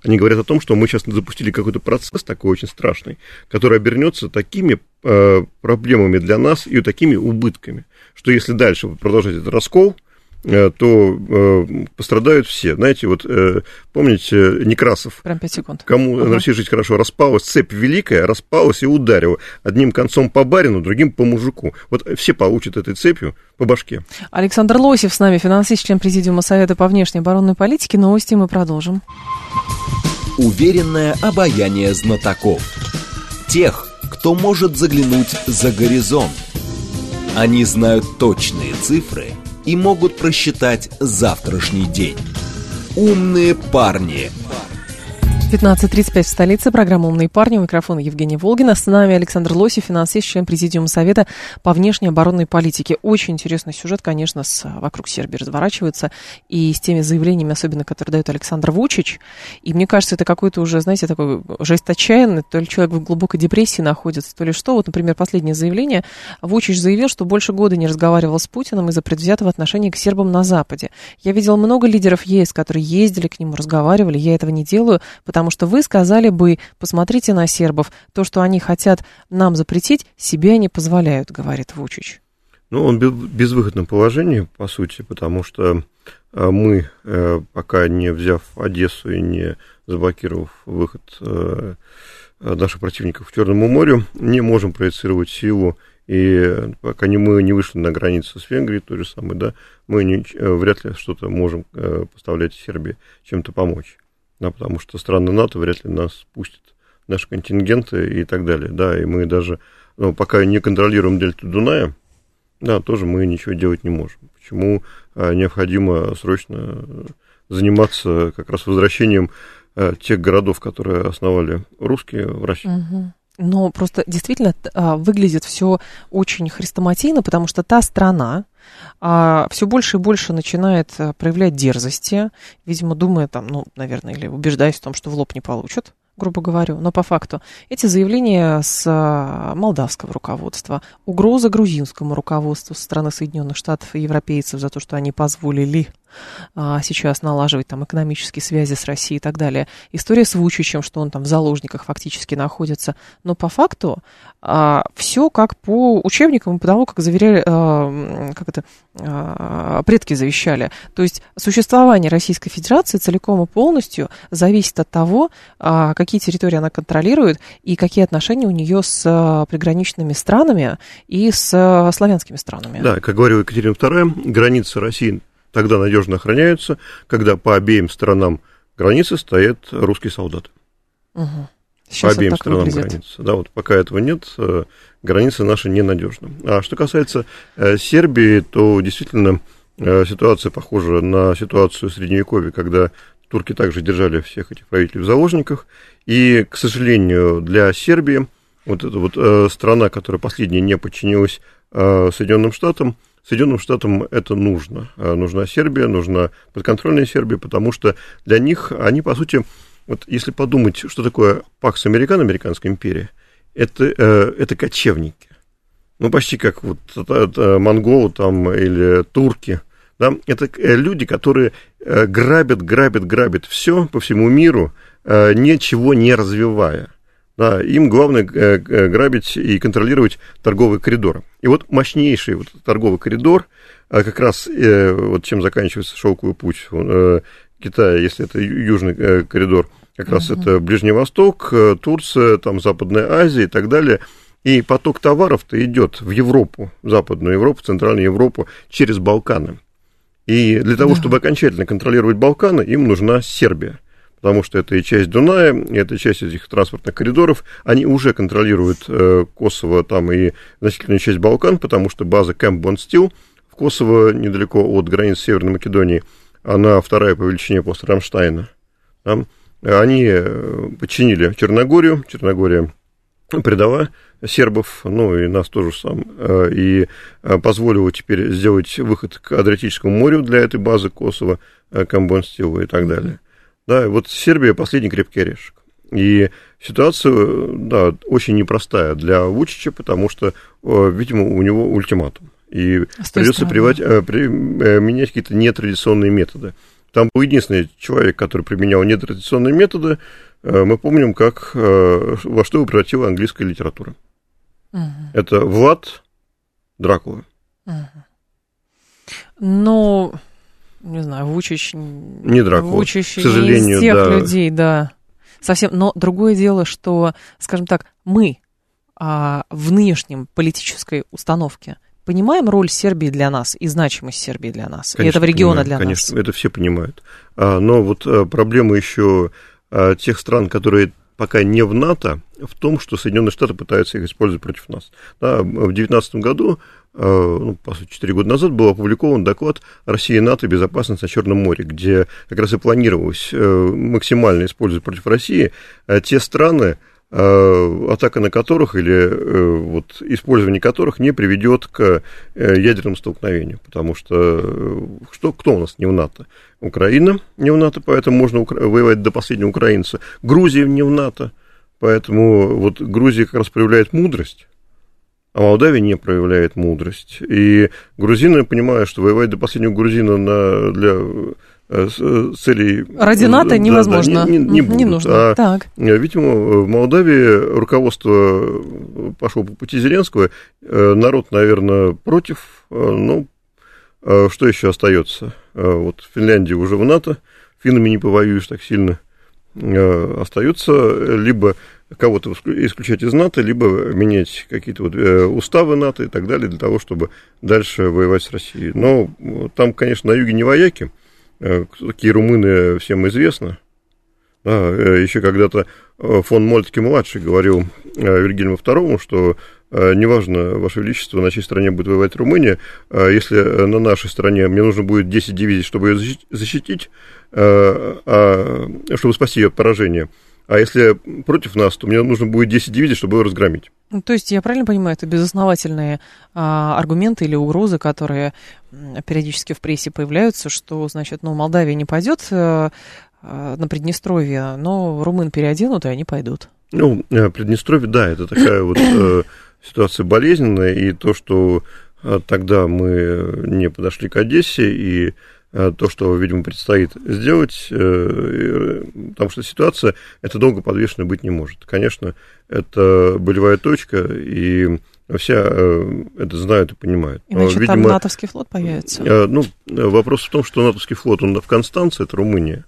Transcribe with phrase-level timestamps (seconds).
[0.05, 4.29] Они говорят о том, что мы сейчас запустили какой-то процесс такой очень страшный, который обернется
[4.29, 9.97] такими э, проблемами для нас и такими убытками, что если дальше продолжать этот раскол,
[10.47, 12.77] то э, пострадают все.
[12.77, 15.83] Знаете, вот э, помните Некрасов, Прям 5 секунд.
[15.85, 16.29] Кому Ага.
[16.29, 19.39] на России жить хорошо, распалась цепь великая, распалась и ударила.
[19.65, 21.75] Одним концом по барину, другим по мужику.
[21.91, 24.05] Вот все получат этой цепью по башке.
[24.31, 27.99] Александр Лосев с нами, финансист, член Президиума Совета по внешней оборонной политике.
[27.99, 29.03] Новости мы продолжим.
[30.39, 32.63] Уверенное обаяние знатоков.
[33.49, 36.31] Тех, кто может заглянуть за горизонт.
[37.35, 39.33] Они знают точные цифры
[39.67, 42.17] и могут просчитать завтрашний день.
[42.97, 44.31] Умные парни.
[45.47, 46.73] 15.35 в столице.
[46.73, 47.57] Программа «Умные парни».
[47.57, 48.75] У микрофона Евгения Волгина.
[48.75, 51.29] С нами Александр Лосев, финансист, член Президиума Совета
[51.63, 52.97] по внешней оборонной политике.
[53.03, 56.11] Очень интересный сюжет, конечно, с, вокруг Сербии разворачивается.
[56.49, 59.21] И с теми заявлениями, особенно, которые дает Александр Вучич.
[59.63, 62.43] И мне кажется, это какой-то уже, знаете, такой жесть отчаянный.
[62.43, 64.75] То ли человек в глубокой депрессии находится, то ли что.
[64.75, 66.03] Вот, например, последнее заявление.
[66.43, 70.43] Вучич заявил, что больше года не разговаривал с Путиным из-за предвзятого отношения к сербам на
[70.43, 70.91] Западе.
[71.23, 74.19] Я видел много лидеров ЕС, которые ездили к нему, разговаривали.
[74.19, 78.59] Я этого не делаю, потому что вы сказали бы, посмотрите на сербов, то, что они
[78.59, 82.21] хотят нам запретить, себе они позволяют, говорит Вучич.
[82.71, 85.83] Ну, он в безвыходном положении, по сути, потому что
[86.33, 91.75] э, мы, э, пока не взяв Одессу и не заблокировав выход э,
[92.41, 97.79] наших противников в Черному морю, не можем проецировать силу и пока не мы не вышли
[97.79, 99.55] на границу с Венгрией, то же самое, да,
[99.87, 101.65] мы не, вряд ли что-то можем
[102.13, 103.99] поставлять Сербии, чем-то помочь
[104.41, 106.61] да, потому что страны НАТО вряд ли нас пустят,
[107.09, 109.59] наши контингенты и так далее, да, и мы даже,
[109.97, 111.95] ну, пока не контролируем дельту Дуная,
[112.61, 114.19] да, тоже мы ничего делать не можем.
[114.35, 114.83] Почему
[115.15, 116.85] а, необходимо срочно
[117.49, 119.31] заниматься как раз возвращением
[119.75, 122.69] а, тех городов, которые основали русские в России?
[122.69, 123.13] Угу.
[123.39, 125.79] Но просто действительно а, выглядит все
[126.11, 128.45] очень хрестоматийно, потому что та страна
[129.01, 132.31] а, все больше и больше начинает а, проявлять дерзости,
[132.65, 136.41] видимо, думая там, ну, наверное, или убеждаясь в том, что в лоб не получат грубо
[136.41, 143.11] говоря, но по факту эти заявления с а, молдавского руководства, угроза грузинскому руководству со стороны
[143.11, 145.89] Соединенных Штатов и европейцев за то, что они позволили
[146.55, 149.69] а, сейчас налаживать там экономические связи с Россией и так далее.
[149.93, 152.95] История с Вучичем, что он там в заложниках фактически находится.
[153.25, 153.99] Но по факту
[154.43, 158.65] а, все как по учебникам и по тому, как заверяли, а, как это,
[159.85, 160.71] предки завещали.
[160.95, 167.39] То есть существование Российской Федерации целиком и полностью зависит от того, какие территории она контролирует
[167.63, 172.81] и какие отношения у нее с приграничными странами и с славянскими странами.
[172.81, 175.21] Да, как говорила Екатерина II, границы России
[175.57, 178.43] тогда надежно охраняются, когда по обеим сторонам
[178.77, 180.51] границы стоят русские солдаты.
[181.15, 181.49] Угу.
[181.89, 182.91] Сейчас по обеим сторонам выглядит.
[182.91, 183.23] границы.
[183.23, 184.65] Да, вот пока этого нет, э,
[185.03, 186.29] границы наши ненадежны.
[186.45, 187.25] А что касается
[187.57, 189.41] э, Сербии, то действительно
[189.79, 192.91] э, ситуация похожа на ситуацию Средневековья, когда
[193.29, 195.67] турки также держали всех этих правителей в заложниках.
[196.05, 198.27] И, к сожалению, для Сербии,
[198.67, 201.41] вот эта вот страна, которая последняя не подчинилась
[201.73, 202.97] Соединенным Штатам,
[203.29, 204.91] Соединенным Штатам это нужно.
[204.97, 209.45] А, нужна Сербия, нужна подконтрольная Сербия, потому что для них они, по сути,
[209.87, 213.11] вот если подумать, что такое Пакс Американ, Американская империя,
[213.55, 215.29] это, э, это кочевники.
[215.99, 219.61] Ну, почти как вот это, это монголы там или турки.
[219.99, 220.13] Да?
[220.27, 224.73] Это э, люди, которые э, грабят, грабят, грабят все по всему миру,
[225.05, 226.89] ничего не развивая.
[227.37, 231.23] Да, им главное э, э, грабить и контролировать торговые коридоры.
[231.43, 233.47] И вот мощнейший вот торговый коридор,
[233.91, 236.69] а как раз э, вот чем заканчивается шелковый путь
[237.61, 243.49] Китая, если это южный коридор, как раз это Ближний Восток, Турция, там Западная Азия и
[243.49, 244.01] так далее.
[244.45, 249.59] И поток товаров-то идет в Европу, в Западную Европу, Центральную Европу через Балканы.
[250.27, 251.01] И для того, да.
[251.01, 253.81] чтобы окончательно контролировать Балканы, им нужна Сербия
[254.27, 257.45] потому что это и часть Дуная, и это часть этих транспортных коридоров.
[257.63, 263.13] Они уже контролируют э, Косово там и значительную часть Балкан, потому что база Кэмп Бонстил
[263.49, 266.03] в Косово, недалеко от границ Северной Македонии,
[266.43, 268.51] она вторая по величине после Рамштайна.
[269.05, 269.29] Там,
[269.63, 272.75] они э, подчинили Черногорию, Черногория
[273.45, 273.91] предала
[274.27, 276.89] сербов, ну и нас тоже сам, э, и
[277.23, 281.39] э, позволила теперь сделать выход к Адриатическому морю для этой базы Косово,
[281.71, 283.21] Камбонстила и так далее.
[283.67, 285.55] Да, вот Сербия последний крепкий орешек.
[285.93, 292.31] И ситуация, да, очень непростая для Вучича, потому что, э, видимо, у него ультиматум.
[292.49, 296.55] И придется привать, э, при, э, менять какие-то нетрадиционные методы.
[296.93, 299.99] Там был единственный человек, который применял нетрадиционные методы.
[300.43, 303.95] Мы помним, как, во что его превратила английская литература.
[304.73, 304.83] Угу.
[305.13, 306.03] Это Влад
[306.79, 307.25] Дракула.
[307.67, 307.75] Угу.
[309.41, 310.15] Но
[310.87, 311.73] не знаю, Вучич...
[311.75, 314.09] Не Дракула, Вучич к сожалению, из тех да.
[314.17, 314.93] людей, да.
[315.41, 318.39] Совсем, но другое дело, что, скажем так, мы
[318.99, 324.95] а, в нынешнем политической установке понимаем роль Сербии для нас и значимость Сербии для нас,
[324.95, 326.11] конечно, и этого региона понимаем, для конечно, нас.
[326.11, 327.03] Конечно, это все понимают.
[327.37, 329.31] А, но вот а, проблема еще
[329.71, 334.05] а, тех стран, которые пока не в НАТО, в том, что Соединенные Штаты пытаются их
[334.05, 334.91] использовать против нас.
[335.21, 336.59] Да, в 2019 году
[336.97, 340.49] ну, по сути, 4 года назад был опубликован доклад «Россия НАТО.
[340.49, 345.53] Безопасность на Черном море», где как раз и планировалось максимально использовать против России
[346.03, 346.79] те страны,
[347.09, 349.07] атака на которых или
[349.59, 352.03] вот, использование которых не приведет к
[352.35, 353.61] ядерному столкновению.
[353.65, 356.27] Потому что что, кто у нас не в НАТО?
[356.61, 360.01] Украина не в НАТО, поэтому можно воевать до последнего украинца.
[360.23, 361.31] Грузия не в НАТО,
[361.79, 364.49] поэтому вот Грузия как раз проявляет мудрость,
[365.37, 367.19] а Молдавия не проявляет мудрость.
[367.21, 367.69] И
[367.99, 371.33] грузины, понимая, что воевать до последнего грузина на, для э,
[371.69, 372.87] э, целей...
[372.99, 374.25] Ради НАТО да, невозможно.
[374.25, 374.79] Да, не, не, не, будут.
[374.79, 375.11] не нужно.
[375.13, 375.67] А, так.
[375.77, 378.63] Видимо, в Молдавии руководство
[379.19, 380.31] пошло по пути Зеленского.
[380.63, 383.27] Народ, наверное, против, но
[384.03, 385.35] а что еще остается?
[385.53, 387.19] Вот Финляндия уже в НАТО,
[387.63, 389.01] финнами не повоюешь так сильно.
[389.55, 390.73] Остается
[391.15, 391.57] либо
[391.97, 396.59] кого-то исключать из НАТО, либо менять какие-то вот э, уставы НАТО и так далее для
[396.59, 397.11] того, чтобы
[397.43, 398.73] дальше воевать с Россией.
[398.75, 399.11] Но
[399.55, 400.91] там, конечно, на юге не вояки,
[401.39, 403.59] такие румыны всем известно.
[404.45, 405.67] Да, э, еще когда-то
[405.99, 407.65] э, фон Мольтке-младший говорил
[407.97, 409.37] Вильгельму II, что
[409.71, 412.59] Э, неважно, Ваше Величество, на чьей стороне будет воевать Румыния,
[412.91, 416.89] э, если на нашей стороне мне нужно будет 10 дивизий, чтобы ее защитить,
[417.33, 420.09] э, а, чтобы спасти ее от поражения,
[420.47, 423.71] а если против нас, то мне нужно будет 10 дивизий, чтобы ее разгромить.
[423.91, 426.01] Ну, то есть, я правильно понимаю, это безосновательные
[426.35, 428.33] а, аргументы или угрозы, которые
[429.07, 432.71] периодически в прессе появляются, что, значит, ну, Молдавия не пойдет а,
[433.23, 436.49] на Приднестровье, но румын переоденут, и они пойдут.
[436.73, 438.79] Ну, Приднестровье, да, это такая вот
[439.63, 441.65] ситуация болезненная, и то, что
[442.27, 445.15] тогда мы не подошли к Одессе, и
[445.57, 451.65] то, что, видимо, предстоит сделать, э, потому что ситуация, это долго подвешенной быть не может.
[451.65, 452.15] Конечно,
[452.49, 454.79] это болевая точка, и
[455.17, 457.23] все э, это знают и понимают.
[457.29, 459.03] Иначе видимо, там натовский флот появится.
[459.03, 462.67] Э, ну, вопрос в том, что натовский флот, он в Констанции, это Румыния.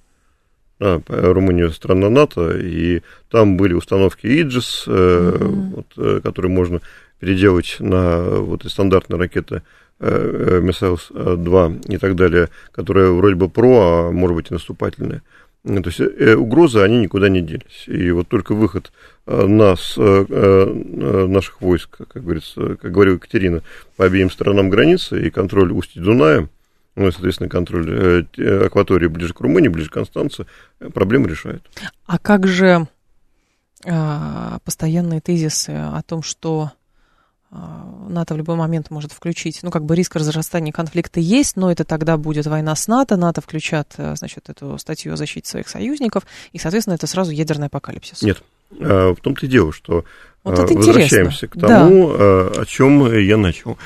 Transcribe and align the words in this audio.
А, 0.80 1.02
Румыния 1.08 1.70
страна 1.70 2.08
НАТО, 2.08 2.56
и 2.56 3.02
там 3.30 3.56
были 3.56 3.74
установки 3.74 4.26
Иджис, 4.26 4.84
mm-hmm. 4.86 5.74
вот, 5.96 6.22
которые 6.22 6.52
можно 6.52 6.80
переделать 7.18 7.76
на 7.80 8.20
вот 8.20 8.64
и 8.64 8.68
стандартные 8.68 9.18
ракеты 9.18 9.62
Миссаус-2 10.00 11.88
и 11.88 11.98
так 11.98 12.14
далее, 12.14 12.48
которые 12.72 13.12
вроде 13.12 13.34
бы 13.34 13.48
про, 13.48 14.08
а 14.08 14.12
может 14.12 14.36
быть 14.36 14.50
и 14.50 14.54
наступательные. 14.54 15.22
То 15.64 15.82
есть 15.86 16.00
э, 16.00 16.34
угрозы, 16.36 16.80
они 16.80 17.00
никуда 17.00 17.28
не 17.28 17.40
делись. 17.40 17.84
И 17.88 18.10
вот 18.12 18.28
только 18.28 18.54
выход 18.54 18.92
нас, 19.26 19.94
э, 19.98 21.26
наших 21.28 21.60
войск, 21.60 21.98
как 22.12 22.22
говорится, 22.22 22.76
как 22.76 22.92
говорила 22.92 23.16
Екатерина, 23.16 23.62
по 23.96 24.04
обеим 24.04 24.30
сторонам 24.30 24.70
границы 24.70 25.26
и 25.26 25.30
контроль 25.30 25.72
устья 25.72 26.00
Дуная, 26.00 26.48
ну 26.98 27.06
и, 27.06 27.12
соответственно, 27.12 27.48
контроль 27.48 28.26
э, 28.36 28.66
акватории 28.66 29.06
ближе 29.06 29.32
к 29.32 29.40
Румынии, 29.40 29.68
ближе 29.68 29.88
к 29.88 29.92
Констанции, 29.92 30.46
проблему 30.92 31.28
решает. 31.28 31.62
А 32.06 32.18
как 32.18 32.48
же 32.48 32.88
э, 33.84 34.58
постоянные 34.64 35.20
тезисы 35.20 35.70
о 35.70 36.02
том, 36.02 36.24
что 36.24 36.72
э, 36.72 36.77
НАТО 37.50 38.34
в 38.34 38.36
любой 38.36 38.56
момент 38.56 38.90
может 38.90 39.12
включить, 39.12 39.60
ну, 39.62 39.70
как 39.70 39.84
бы 39.84 39.96
риск 39.96 40.16
разрастания 40.16 40.72
конфликта 40.72 41.20
есть, 41.20 41.56
но 41.56 41.72
это 41.72 41.84
тогда 41.84 42.16
будет 42.16 42.46
война 42.46 42.74
с 42.76 42.88
НАТО, 42.88 43.16
НАТО 43.16 43.40
включат, 43.40 43.94
э, 43.96 44.16
значит, 44.16 44.50
эту 44.50 44.76
статью 44.78 45.14
о 45.14 45.16
защите 45.16 45.48
своих 45.48 45.68
союзников, 45.68 46.24
и, 46.52 46.58
соответственно, 46.58 46.94
это 46.94 47.06
сразу 47.06 47.30
ядерный 47.30 47.66
апокалипсис. 47.66 48.22
Нет, 48.22 48.42
в 48.70 49.16
том-то 49.22 49.46
и 49.46 49.48
дело, 49.48 49.72
что 49.72 50.04
вот 50.44 50.58
возвращаемся 50.58 51.46
интересно. 51.46 51.48
к 51.48 51.60
тому, 51.60 52.12
да. 52.12 52.62
о 52.62 52.64
чем 52.66 53.18
я 53.18 53.36
начал. 53.38 53.78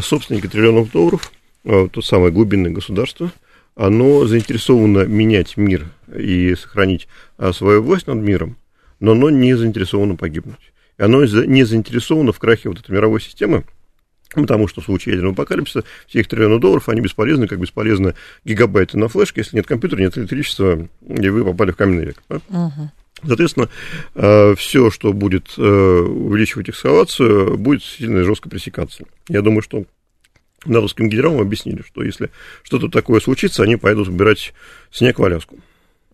Собственники 0.00 0.48
триллионов 0.48 0.90
долларов– 0.90 1.30
Э, 1.64 1.88
то 1.92 2.00
самое 2.00 2.32
глубинное 2.32 2.70
государство, 2.70 3.32
оно 3.74 4.26
заинтересовано 4.26 5.04
менять 5.04 5.56
мир 5.56 5.88
и 6.14 6.54
сохранить 6.54 7.06
а, 7.36 7.52
свою 7.52 7.82
власть 7.82 8.06
над 8.06 8.16
миром, 8.16 8.56
но 8.98 9.12
оно 9.12 9.30
не 9.30 9.54
заинтересовано 9.54 10.16
погибнуть. 10.16 10.72
Оно 11.00 11.24
не 11.24 11.64
заинтересовано 11.64 12.32
в 12.32 12.38
крахе 12.38 12.68
вот 12.68 12.78
этой 12.78 12.92
мировой 12.92 13.20
системы, 13.20 13.64
Потому 14.32 14.68
что 14.68 14.80
в 14.80 14.84
случае 14.84 15.14
ядерного 15.14 15.32
апокалипсиса 15.32 15.82
все 16.06 16.20
их 16.20 16.28
триллионы 16.28 16.60
долларов, 16.60 16.88
они 16.88 17.00
бесполезны, 17.00 17.48
как 17.48 17.58
бесполезны 17.58 18.14
гигабайты 18.44 18.96
на 18.96 19.08
флешке. 19.08 19.40
Если 19.40 19.56
нет 19.56 19.66
компьютера, 19.66 19.98
нет 19.98 20.16
электричества, 20.16 20.88
и 21.04 21.28
вы 21.30 21.44
попали 21.44 21.72
в 21.72 21.76
каменный 21.76 22.04
век. 22.04 22.22
Да? 22.28 22.36
Угу. 22.48 22.90
Соответственно, 23.26 23.68
э, 24.14 24.54
все, 24.56 24.92
что 24.92 25.12
будет 25.12 25.54
э, 25.58 25.62
увеличивать 25.62 26.70
эскалацию, 26.70 27.58
будет 27.58 27.82
сильно 27.82 28.20
и 28.20 28.22
жестко 28.22 28.48
пресекаться. 28.48 29.02
Я 29.28 29.42
думаю, 29.42 29.62
что 29.62 29.84
натовским 30.64 31.08
генералам 31.08 31.40
объяснили, 31.40 31.82
что 31.82 32.04
если 32.04 32.30
что-то 32.62 32.88
такое 32.88 33.18
случится, 33.18 33.64
они 33.64 33.74
пойдут 33.74 34.06
убирать 34.06 34.54
снег 34.92 35.18
в 35.18 35.24
Аляску. 35.24 35.58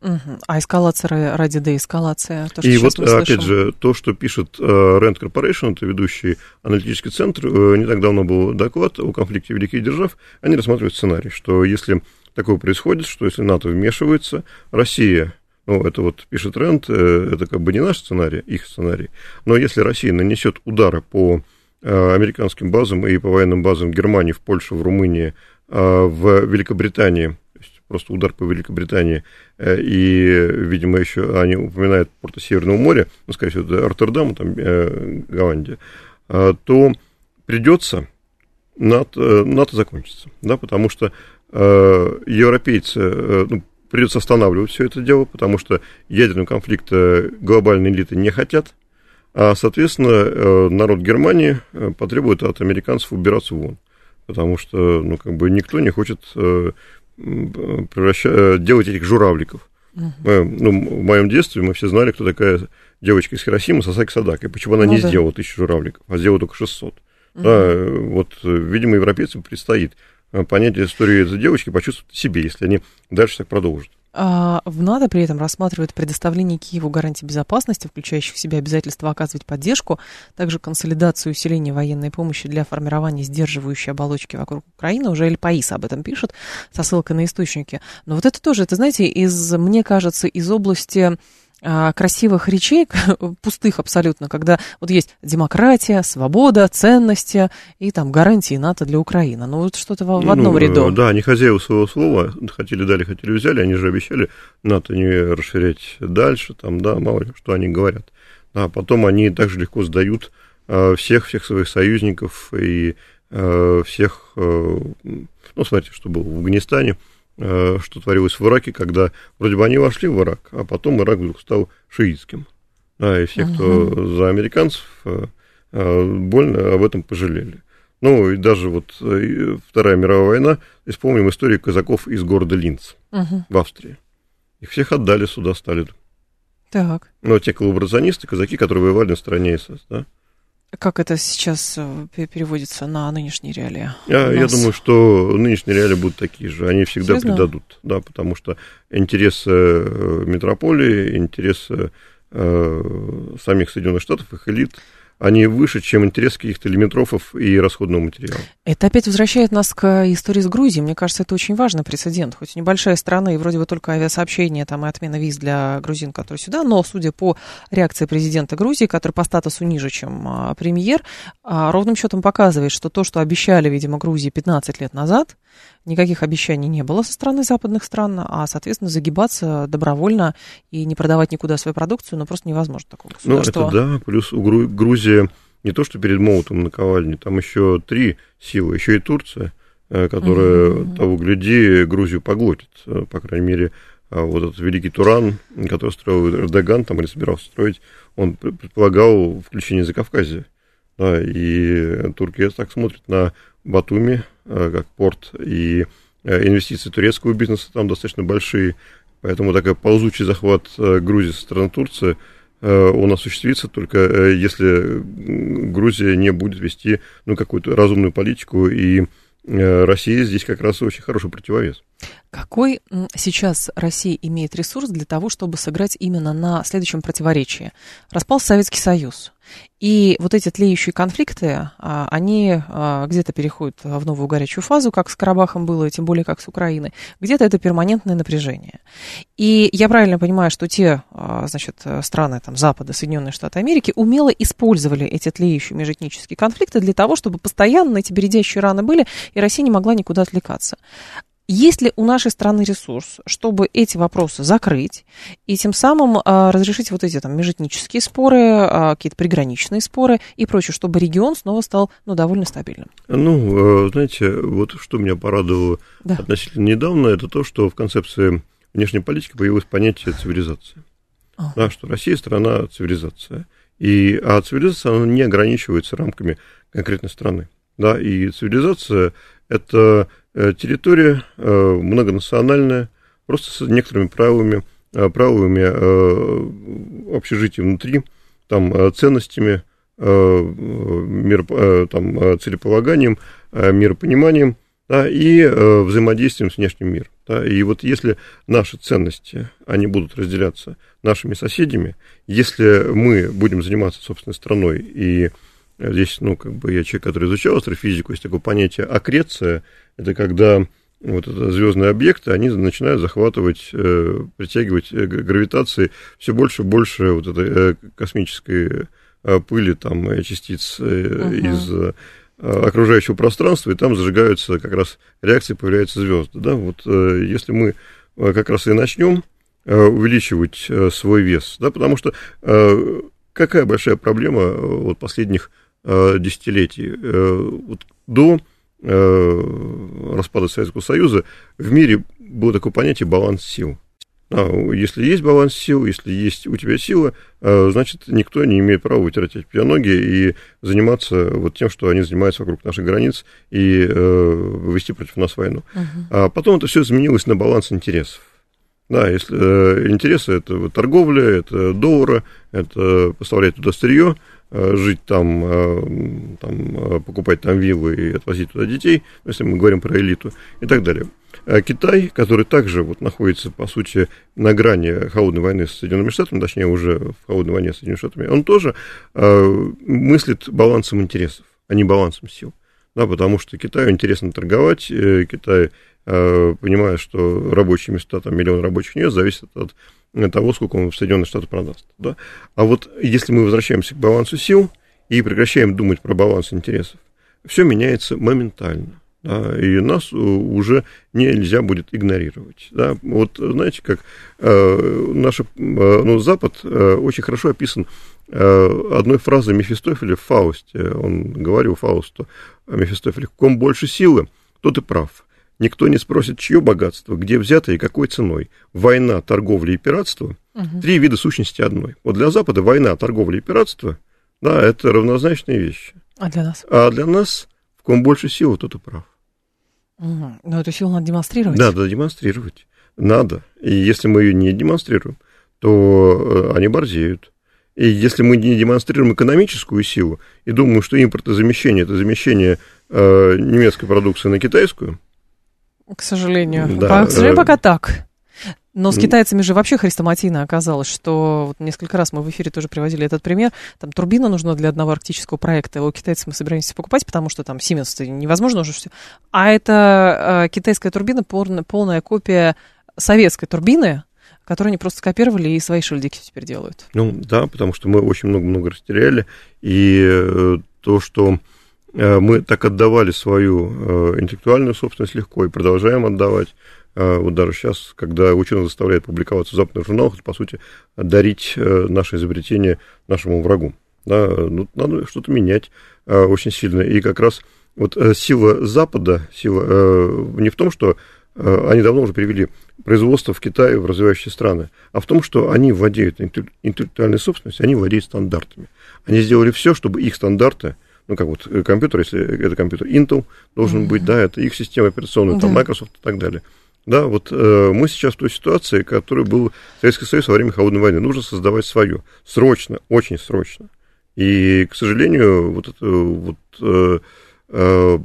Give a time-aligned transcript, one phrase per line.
[0.00, 0.38] Угу.
[0.46, 2.48] А эскалация ради деэскалация?
[2.48, 7.46] То, и вот, опять же, то, что пишет uh, Rand Corporation, это ведущий аналитический центр,
[7.46, 12.02] uh, не так давно был доклад о конфликте великих держав, они рассматривают сценарий, что если
[12.34, 15.34] такое происходит, что если НАТО вмешивается, Россия
[15.66, 19.10] ну, это вот пишет э, это как бы не наш сценарий, их сценарий,
[19.46, 21.42] но если Россия нанесет удары по
[21.88, 25.34] Э, американским базам и по военным базам Германии, в Польше, в Румынии,
[25.68, 27.36] э, в Великобритании,
[27.88, 29.24] просто удар по Великобритании,
[29.58, 34.54] э, и, видимо, еще они упоминают порты Северного моря, ну, скорее всего, это Роттердам, там,
[35.28, 35.78] Голландия,
[36.26, 36.92] то
[37.46, 38.08] придется
[38.76, 41.12] НАТО, НАТО закончится, да, потому что
[41.52, 48.74] европейцы, ну, придется останавливать все это дело, потому что ядерного конфликта глобальные элиты не хотят,
[49.38, 53.76] а, соответственно, э, народ Германии э, потребует от американцев убираться вон.
[54.24, 56.72] Потому что, ну, как бы никто не хочет э,
[57.16, 59.68] превращать, делать этих журавликов.
[59.94, 60.10] Uh-huh.
[60.24, 62.60] Мы, ну, в моем детстве мы все знали, кто такая
[63.00, 65.08] девочка из Хиросимы Сасаки Садака, и почему она ну, не да.
[65.08, 66.94] сделала тысячу журавликов, а сделала только 600.
[66.94, 67.42] Uh-huh.
[67.42, 69.96] Да, вот, видимо, европейцам предстоит
[70.48, 73.90] понять историю этой девочки, почувствовать себе, если они дальше так продолжат.
[74.18, 79.44] А в НАТО при этом рассматривает предоставление Киеву гарантий безопасности, включающих в себя обязательство оказывать
[79.44, 79.98] поддержку,
[80.34, 85.10] также консолидацию и усиление военной помощи для формирования сдерживающей оболочки вокруг Украины.
[85.10, 86.32] Уже Эль Паис об этом пишет
[86.72, 87.82] со ссылкой на источники.
[88.06, 91.18] Но вот это тоже, это, знаете, из, мне кажется, из области
[91.94, 92.86] красивых речей,
[93.42, 99.46] пустых абсолютно, когда вот есть демократия, свобода, ценности и там гарантии НАТО для Украины.
[99.46, 100.90] Ну, вот что-то в, в одном ну, ряду.
[100.90, 104.28] Да, они хозяева своего слова, хотели дали, хотели взяли, они же обещали
[104.62, 108.12] НАТО не расширять дальше, там, да, мало ли, что они говорят.
[108.54, 110.30] А потом они также легко сдают
[110.68, 112.96] а, всех, всех своих союзников и
[113.30, 119.56] а, всех, ну, смотрите, что было в Афганистане, Э, что творилось в Ираке, когда вроде
[119.56, 122.46] бы они вошли в Ирак, а потом Ирак вдруг стал шиитским.
[122.98, 124.06] Да, и все, кто угу.
[124.16, 125.26] за американцев, э,
[125.72, 127.62] э, больно об этом пожалели.
[128.00, 128.92] Ну, и даже вот
[129.68, 130.58] Вторая мировая война,
[130.88, 133.44] вспомним историю казаков из города Линц угу.
[133.48, 133.96] в Австрии.
[134.60, 135.88] Их всех отдали сюда Сталину.
[136.70, 137.10] Так.
[137.22, 140.06] Ну, те коллаборационисты, казаки, которые воевали на стороне СС, да.
[140.78, 143.90] Как это сейчас э, переводится на нынешние реалии?
[144.06, 146.68] Я, я думаю, что нынешние реалии будут такие же.
[146.68, 147.30] Они всегда Серьезно?
[147.30, 148.56] предадут, да, потому что
[148.90, 151.92] интересы э, метрополии, интересы
[152.30, 154.74] э, самих Соединенных Штатов, их элит–
[155.18, 158.40] они выше, чем интерес каких-то лимитрофов и расходного материала.
[158.64, 160.82] Это опять возвращает нас к истории с Грузией.
[160.82, 162.34] Мне кажется, это очень важный прецедент.
[162.34, 166.38] Хоть небольшая страна, и вроде бы только авиасообщение там, и отмена виз для грузин, которые
[166.38, 167.36] сюда, но, судя по
[167.70, 171.02] реакции президента Грузии, который по статусу ниже, чем а, премьер,
[171.42, 175.36] а, ровным счетом показывает, что то, что обещали, видимо, Грузии 15 лет назад,
[175.84, 180.34] никаких обещаний не было со стороны западных стран, а, соответственно, загибаться добровольно
[180.70, 183.60] и не продавать никуда свою продукцию, ну, просто невозможно такого государства.
[183.60, 185.28] Ну, это да, плюс у Грузии
[185.64, 189.52] не то, что перед молотом наковальни, там еще три силы, еще и Турция,
[189.88, 190.96] э, которая, mm-hmm.
[190.96, 192.70] того гляди, Грузию поглотит,
[193.10, 193.72] по крайней мере,
[194.08, 195.38] а вот этот великий Туран,
[195.68, 197.80] который строил Эрдоган, там или собирался строить,
[198.14, 200.46] он предполагал включение Закавказья.
[200.96, 203.32] Да, и Турция так смотрит на
[203.64, 205.86] Батуми, как порт, и
[206.24, 208.76] э, инвестиции турецкого бизнеса там достаточно большие,
[209.20, 212.16] поэтому такой ползучий захват э, Грузии со стороны Турции
[212.62, 213.98] он осуществится только
[214.30, 215.02] если
[215.70, 219.04] Грузия не будет вести ну, какую-то разумную политику, и
[219.46, 221.82] Россия здесь как раз очень хороший противовес.
[222.30, 222.80] Какой
[223.14, 227.72] сейчас Россия имеет ресурс для того, чтобы сыграть именно на следующем противоречии?
[228.10, 229.32] Распался Советский Союз.
[229.78, 235.10] И вот эти тлеющие конфликты, а, они а, где-то переходят в новую горячую фазу, как
[235.10, 236.94] с Карабахом было, тем более как с Украиной.
[237.20, 238.80] Где-то это перманентное напряжение.
[239.36, 244.30] И я правильно понимаю, что те, а, значит, страны там, Запада, Соединенные Штаты Америки умело
[244.30, 249.62] использовали эти тлеющие межэтнические конфликты для того, чтобы постоянно эти бередящие раны были, и Россия
[249.62, 250.78] не могла никуда отвлекаться.
[251.48, 255.04] Есть ли у нашей страны ресурс, чтобы эти вопросы закрыть
[255.46, 260.44] и тем самым а, разрешить вот эти там межэтнические споры, а, какие-то приграничные споры и
[260.44, 262.90] прочее, чтобы регион снова стал ну, довольно стабильным?
[263.06, 266.14] Ну, э, знаете, вот что меня порадовало да.
[266.14, 268.42] относительно недавно, это то, что в концепции
[268.74, 270.82] внешней политики появилось понятие цивилизации.
[271.38, 271.50] Oh.
[271.54, 273.46] Да, что Россия страна цивилизация.
[273.78, 276.38] И, а цивилизация, она не ограничивается рамками
[276.70, 277.48] конкретной страны.
[277.78, 279.12] Да, и цивилизация
[279.48, 280.08] это
[280.38, 282.90] Э, территория э, многонациональная,
[283.24, 284.62] просто с некоторыми правилами,
[284.92, 285.62] э, правилами
[287.16, 288.02] общежития внутри,
[288.46, 289.62] там, ценностями,
[289.98, 291.44] мир,
[291.88, 293.18] там, целеполаганием,
[293.52, 294.56] миропониманием,
[294.88, 297.08] да, и взаимодействием с внешним миром.
[297.26, 301.96] Да, и вот если наши ценности, они будут разделяться нашими соседями,
[302.26, 305.30] если мы будем заниматься собственной страной и
[305.78, 309.62] Здесь, ну, как бы я человек, который изучал астрофизику, есть такое понятие аккреция,
[309.96, 310.66] это когда
[311.00, 317.12] вот это звездные объекты, они начинают захватывать, э, притягивать э, гравитацией все больше и больше
[317.12, 318.88] вот этой э, космической
[319.48, 321.34] пыли, там, частиц uh-huh.
[321.34, 321.94] из
[322.38, 327.74] окружающего пространства, и там зажигаются как раз реакции, появляются звезды, да, вот если мы
[328.14, 329.24] как раз и начнем
[329.64, 332.14] увеличивать свой вес, да, потому что
[333.32, 335.50] какая большая проблема вот последних
[335.86, 336.94] десятилетий,
[337.66, 338.40] вот до
[338.82, 341.24] Э, распада Советского Союза
[341.56, 343.78] в мире было такое понятие баланс сил.
[344.30, 348.82] А, если есть баланс сил, если есть у тебя сила, э, значит, никто не имеет
[348.82, 353.86] права вытирать тебя ноги и заниматься вот тем, что они занимаются вокруг наших границ и
[353.88, 355.62] э, вести против нас войну.
[355.74, 355.84] Uh-huh.
[356.10, 358.20] А потом это все изменилось на баланс интересов.
[358.90, 365.44] Да, если э, интересы это торговля, это доллара, это поставлять туда сырье, Э, жить там,
[365.44, 370.32] э, там, э, покупать там виллы и отвозить туда детей, если мы говорим про элиту
[370.60, 371.06] и так далее.
[371.46, 376.40] э, Китай, который также вот находится, по сути, на грани холодной войны с Соединенными Штатами,
[376.40, 378.74] точнее, уже в холодной войне с Соединенными Штатами, он тоже
[379.14, 382.54] э, мыслит балансом интересов, а не балансом сил.
[382.94, 385.70] Да, потому что Китаю интересно торговать, э, Китай,
[386.06, 389.74] э, понимая, что рабочие места, там миллион рабочих нет, зависит от
[390.30, 391.86] того, сколько он в Соединенные Штаты продаст.
[391.98, 392.16] Да?
[392.54, 394.70] А вот если мы возвращаемся к балансу сил
[395.08, 396.98] и прекращаем думать про баланс интересов,
[397.44, 399.00] все меняется моментально.
[399.22, 402.68] Да, и нас уже нельзя будет игнорировать.
[402.70, 402.96] Да.
[403.02, 404.00] Вот знаете, как
[404.38, 407.88] э, наша, э, ну, Запад э, очень хорошо описан
[408.28, 410.90] э, одной фразой Мефистофеля в Фаусте.
[410.90, 412.28] Он говорил Фаусту,
[412.68, 414.28] Мефистофеле, ком больше силы,
[414.60, 415.25] тот и прав.
[415.58, 418.50] Никто не спросит, чье богатство, где взято и какой ценой.
[418.72, 421.96] Война, торговля и пиратство угу.– три вида сущности одной.
[422.04, 423.98] Вот для Запада война, торговля и пиратство–
[424.42, 425.94] да, это равнозначные вещи.
[426.18, 426.64] А для нас?
[426.70, 429.04] А для нас, в ком больше силы, тот и прав.
[429.98, 430.40] Угу.
[430.44, 431.58] Но эту силу надо демонстрировать.
[431.58, 432.66] Надо демонстрировать.
[432.96, 433.42] Надо.
[433.60, 435.16] И если мы ее не демонстрируем,
[435.58, 437.32] то э, они борзеют.
[437.74, 443.86] И если мы не демонстрируем экономическую силу и думаем, что импортозамещение– это замещение э, немецкой
[443.86, 444.98] продукции на китайскую,
[445.94, 446.76] к сожалению.
[446.78, 448.06] Да, к сожалению, э, пока так.
[448.74, 452.68] Но с китайцами же вообще хрестоматийно оказалось, что вот несколько раз мы в эфире тоже
[452.68, 453.50] приводили этот пример.
[453.78, 455.82] Там турбина нужна для одного арктического проекта.
[455.82, 458.90] У китайцев мы собираемся покупать, потому что там Siemens невозможно уже все.
[459.30, 462.54] А это э, китайская турбина полная, полная копия
[462.98, 464.02] советской турбины,
[464.44, 466.84] которую они просто скопировали и свои шильдики теперь делают.
[466.92, 469.24] Ну да, потому что мы очень много-много растеряли.
[469.62, 471.38] И э, то, что
[471.96, 476.54] мы так отдавали свою э, интеллектуальную собственность легко и продолжаем отдавать,
[476.96, 480.58] а, вот даже сейчас, когда ученые заставляют публиковаться в западных журналах, это, по сути,
[480.96, 483.74] дарить э, наше изобретение нашему врагу.
[484.06, 485.70] Да, ну, надо что-то менять
[486.06, 486.80] очень сильно.
[486.80, 487.42] И как раз
[487.74, 490.96] вот э, сила Запада, сила э, не в том, что
[491.38, 492.48] они давно уже перевели
[492.82, 497.74] производство в Китае, в развивающиеся страны, а в том, что они владеют интеллектуальной собственностью, они
[497.74, 498.68] владеют стандартами.
[499.04, 500.76] Они сделали все, чтобы их стандарты,
[501.08, 503.88] ну, как вот компьютер, если это компьютер Intel должен mm-hmm.
[503.88, 506.42] быть, да, это их система операционная, там Microsoft и так далее–
[506.86, 510.80] да, вот э, мы сейчас в той ситуации, которая был Советский Союз во время Холодной
[510.80, 511.00] войны.
[511.00, 512.04] Нужно создавать свое.
[512.24, 513.68] Срочно, очень срочно.
[514.14, 516.98] И, к сожалению, вот это вот э,
[517.48, 517.98] э,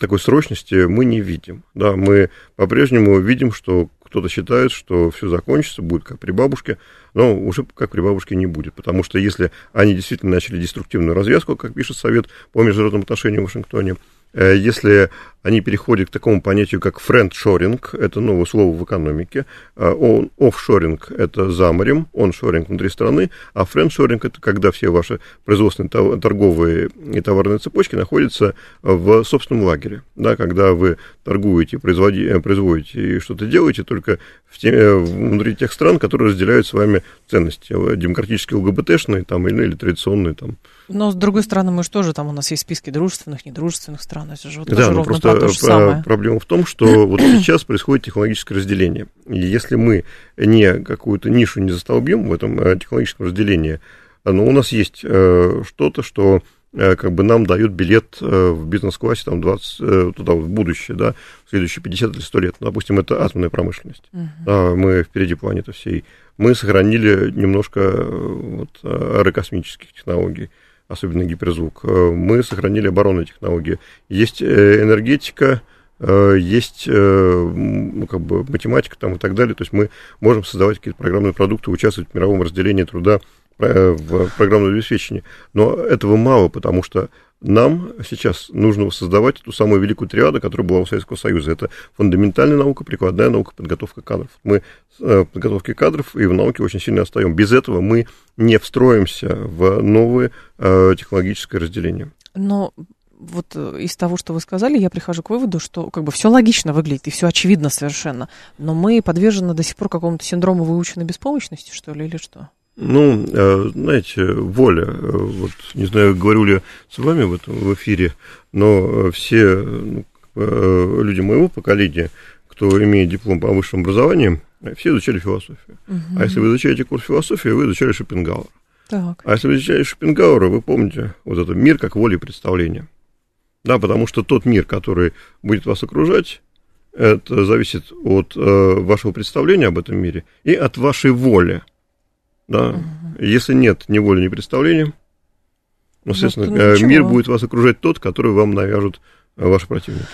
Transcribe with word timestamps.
такой 0.00 0.18
срочности 0.18 0.86
мы 0.86 1.04
не 1.04 1.20
видим. 1.20 1.62
Да, 1.74 1.94
мы 1.94 2.30
по-прежнему 2.56 3.20
видим, 3.20 3.52
что 3.52 3.88
кто-то 4.14 4.28
считает, 4.28 4.70
что 4.70 5.10
все 5.10 5.28
закончится, 5.28 5.82
будет 5.82 6.04
как 6.04 6.20
при 6.20 6.30
бабушке, 6.30 6.78
но 7.14 7.36
уже 7.36 7.66
как 7.74 7.90
при 7.90 8.00
бабушке 8.00 8.36
не 8.36 8.46
будет, 8.46 8.72
потому 8.72 9.02
что 9.02 9.18
если 9.18 9.50
они 9.72 9.92
действительно 9.92 10.30
начали 10.30 10.56
деструктивную 10.56 11.16
развязку, 11.16 11.56
как 11.56 11.74
пишет 11.74 11.96
Совет 11.96 12.26
по 12.52 12.62
международным 12.62 13.02
отношениям 13.02 13.42
в 13.42 13.46
Вашингтоне, 13.46 13.96
если 14.34 15.10
они 15.44 15.60
переходят 15.60 16.08
к 16.08 16.12
такому 16.12 16.40
понятию, 16.40 16.80
как 16.80 16.98
френдшоринг, 16.98 17.94
это 17.94 18.20
новое 18.20 18.46
слово 18.46 18.74
в 18.74 18.82
экономике, 18.82 19.44
а, 19.76 19.94
офшоринг– 20.38 21.10
это 21.16 21.50
за 21.50 21.70
морем, 21.70 22.08
оншоринг 22.14 22.70
внутри 22.70 22.88
страны, 22.88 23.30
а 23.52 23.66
френдшоринг– 23.66 24.24
это 24.24 24.40
когда 24.40 24.70
все 24.70 24.88
ваши 24.88 25.20
производственные, 25.44 26.18
торговые 26.18 26.88
и 27.12 27.20
товарные 27.20 27.58
цепочки 27.58 27.94
находятся 27.94 28.54
в 28.80 29.22
собственном 29.24 29.64
лагере, 29.64 30.02
да, 30.16 30.34
когда 30.34 30.72
вы 30.72 30.96
торгуете, 31.24 31.78
производите, 31.78 32.40
производите 32.40 33.16
и 33.16 33.20
что-то 33.20 33.44
делаете 33.44 33.84
только 33.84 34.18
в 34.48 34.56
те, 34.56 34.70
э, 34.70 34.94
внутри 34.96 35.54
тех 35.54 35.74
стран, 35.74 35.98
которые 35.98 36.30
разделяют 36.30 36.66
с 36.66 36.72
вами 36.72 37.02
ценности, 37.28 37.74
э, 37.74 37.96
демократические 37.96 38.60
ЛГБТшные 38.60 39.24
там, 39.24 39.46
или, 39.46 39.64
или 39.64 39.74
традиционные 39.76 40.34
там. 40.34 40.56
Но, 40.88 41.10
с 41.10 41.14
другой 41.14 41.42
стороны, 41.42 41.70
мы 41.70 41.82
же 41.82 41.90
тоже, 41.90 42.12
там 42.12 42.28
у 42.28 42.32
нас 42.32 42.50
есть 42.50 42.62
списки 42.62 42.90
дружественных, 42.90 43.46
недружественных 43.46 44.02
стран, 44.02 44.32
это 44.32 44.50
же 44.50 44.60
вот 44.60 44.68
да, 44.68 44.90
ну, 44.90 45.02
ровно 45.02 45.18
то 45.18 45.48
же 45.48 45.58
самое. 45.58 46.02
Проблема 46.04 46.38
в 46.40 46.44
том, 46.44 46.66
что 46.66 46.84
вот 47.06 47.20
сейчас 47.20 47.64
происходит 47.64 48.04
технологическое 48.04 48.58
разделение. 48.58 49.06
И 49.26 49.38
если 49.38 49.76
мы 49.76 50.04
не 50.36 50.74
какую-то 50.80 51.30
нишу 51.30 51.60
не 51.60 51.72
застолбим 51.72 52.28
в 52.28 52.32
этом 52.32 52.60
э, 52.60 52.78
технологическом 52.78 53.26
разделении, 53.26 53.80
но 54.24 54.44
у 54.44 54.52
нас 54.52 54.72
есть 54.72 55.00
э, 55.02 55.62
что-то, 55.66 56.02
что 56.02 56.42
э, 56.74 56.96
как 56.96 57.12
бы 57.12 57.22
нам 57.22 57.46
дают 57.46 57.72
билет 57.72 58.18
в 58.20 58.66
бизнес-классе 58.66 59.22
там 59.24 59.40
20, 59.40 60.14
туда 60.14 60.34
в 60.34 60.48
будущее, 60.48 60.96
да, 60.96 61.14
в 61.46 61.50
следующие 61.50 61.82
50 61.82 62.14
или 62.14 62.20
100 62.20 62.40
лет. 62.40 62.54
Ну, 62.60 62.66
допустим, 62.66 62.98
это 62.98 63.22
атомная 63.24 63.50
промышленность. 63.50 64.04
Uh-huh. 64.12 64.74
Мы 64.74 65.02
впереди 65.02 65.34
планеты 65.34 65.72
всей. 65.72 66.04
Мы 66.36 66.54
сохранили 66.54 67.30
немножко 67.30 67.90
вот, 68.02 68.80
аэрокосмических 68.82 69.92
технологий 69.92 70.50
особенно 70.88 71.24
гиперзвук. 71.24 71.80
Э, 71.84 72.10
мы 72.10 72.42
сохранили 72.42 72.88
оборонные 72.88 73.26
технологии. 73.26 73.78
Есть 74.08 74.42
э, 74.42 74.82
энергетика, 74.82 75.62
э, 76.00 76.36
есть 76.38 76.86
ну, 76.86 78.06
как 78.06 78.20
бы 78.20 78.44
математика 78.44 78.96
там 78.98 79.14
и 79.14 79.18
так 79.18 79.34
далее. 79.34 79.54
То 79.54 79.62
есть 79.62 79.72
мы 79.72 79.90
можем 80.20 80.44
создавать 80.44 80.78
какие-то 80.78 80.98
программные 80.98 81.32
продукты, 81.32 81.70
участвовать 81.70 82.10
в 82.10 82.14
мировом 82.14 82.42
разделении 82.42 82.84
труда 82.84 83.20
в 83.56 84.30
программном 84.36 84.74
обеспечении. 84.74 85.22
Но 85.52 85.74
этого 85.76 86.16
мало, 86.16 86.48
потому 86.48 86.82
что 86.82 87.08
нам 87.44 87.92
сейчас 88.08 88.48
нужно 88.48 88.90
создавать 88.90 89.36
ту 89.36 89.52
самую 89.52 89.80
великую 89.80 90.08
триаду, 90.08 90.40
которая 90.40 90.66
была 90.66 90.80
у 90.80 90.86
Советского 90.86 91.16
Союза. 91.16 91.52
Это 91.52 91.70
фундаментальная 91.96 92.56
наука, 92.56 92.84
прикладная 92.84 93.30
наука, 93.30 93.52
подготовка 93.54 94.00
кадров. 94.00 94.28
Мы 94.42 94.62
в 94.98 95.24
подготовке 95.26 95.74
кадров 95.74 96.16
и 96.16 96.26
в 96.26 96.32
науке 96.32 96.62
очень 96.62 96.80
сильно 96.80 97.02
отстаем. 97.02 97.34
Без 97.34 97.52
этого 97.52 97.80
мы 97.80 98.06
не 98.36 98.58
встроимся 98.58 99.34
в 99.34 99.82
новое 99.82 100.30
э, 100.58 100.94
технологическое 100.96 101.60
разделение. 101.60 102.10
Но 102.34 102.72
вот 103.18 103.52
э, 103.54 103.78
из 103.80 103.96
того, 103.96 104.16
что 104.16 104.32
вы 104.32 104.40
сказали, 104.40 104.78
я 104.78 104.90
прихожу 104.90 105.22
к 105.22 105.30
выводу, 105.30 105.58
что 105.58 105.90
как 105.90 106.04
бы 106.04 106.12
все 106.12 106.30
логично 106.30 106.72
выглядит 106.72 107.06
и 107.06 107.10
все 107.10 107.26
очевидно 107.26 107.70
совершенно, 107.70 108.28
но 108.58 108.74
мы 108.74 109.02
подвержены 109.02 109.54
до 109.54 109.62
сих 109.62 109.76
пор 109.76 109.88
какому-то 109.88 110.24
синдрому 110.24 110.64
выученной 110.64 111.04
беспомощности, 111.04 111.72
что 111.72 111.92
ли, 111.92 112.06
или 112.06 112.16
что? 112.16 112.50
Ну, 112.76 113.24
э, 113.32 113.70
знаете, 113.72 114.32
воля, 114.32 114.86
вот 114.86 115.52
не 115.74 115.86
знаю, 115.86 116.16
говорю 116.16 116.44
ли 116.44 116.60
с 116.90 116.98
вами 116.98 117.22
в 117.22 117.34
этом 117.34 117.54
в 117.54 117.74
эфире, 117.74 118.14
но 118.52 119.10
все 119.12 119.56
ну, 119.56 120.04
люди 120.34 121.20
моего 121.20 121.48
поколения, 121.48 122.10
кто 122.48 122.82
имеет 122.82 123.10
диплом 123.10 123.38
по 123.38 123.48
высшему 123.48 123.82
образованию, 123.82 124.40
все 124.76 124.90
изучали 124.90 125.18
философию. 125.18 125.78
Угу. 125.86 126.18
А 126.18 126.24
если 126.24 126.40
вы 126.40 126.48
изучаете 126.48 126.84
курс 126.84 127.04
философии, 127.04 127.50
вы 127.50 127.66
изучали 127.66 127.92
Шопенгауэра. 127.92 128.48
Так. 128.88 129.22
А 129.24 129.32
если 129.32 129.48
вы 129.48 129.54
изучаете 129.56 129.84
Шопенгауэра, 129.84 130.48
вы 130.48 130.62
помните 130.62 131.14
вот 131.24 131.38
этот 131.38 131.56
мир 131.56 131.78
как 131.78 131.96
воля 131.96 132.16
и 132.16 132.18
представление. 132.18 132.86
Да, 133.64 133.78
потому 133.78 134.06
что 134.06 134.22
тот 134.22 134.44
мир, 134.44 134.64
который 134.64 135.12
будет 135.42 135.64
вас 135.66 135.82
окружать, 135.82 136.42
это 136.92 137.44
зависит 137.44 137.92
от 138.04 138.36
э, 138.36 138.40
вашего 138.40 139.12
представления 139.12 139.66
об 139.66 139.78
этом 139.78 139.96
мире 139.96 140.24
и 140.44 140.54
от 140.54 140.76
вашей 140.76 141.10
воли. 141.10 141.62
Да? 142.48 142.70
Угу. 142.70 142.78
Если 143.20 143.54
нет 143.54 143.84
ни 143.88 143.98
воли, 143.98 144.22
ни 144.22 144.28
представления, 144.28 144.92
ну, 146.04 146.14
соответственно, 146.14 146.50
вот, 146.50 146.80
э, 146.80 146.84
мир 146.84 147.04
будет 147.04 147.28
вас 147.28 147.42
окружать 147.42 147.80
тот, 147.80 147.98
который 147.98 148.32
вам 148.32 148.52
навяжут 148.52 149.00
э, 149.36 149.46
ваши 149.46 149.66
противники. 149.66 150.06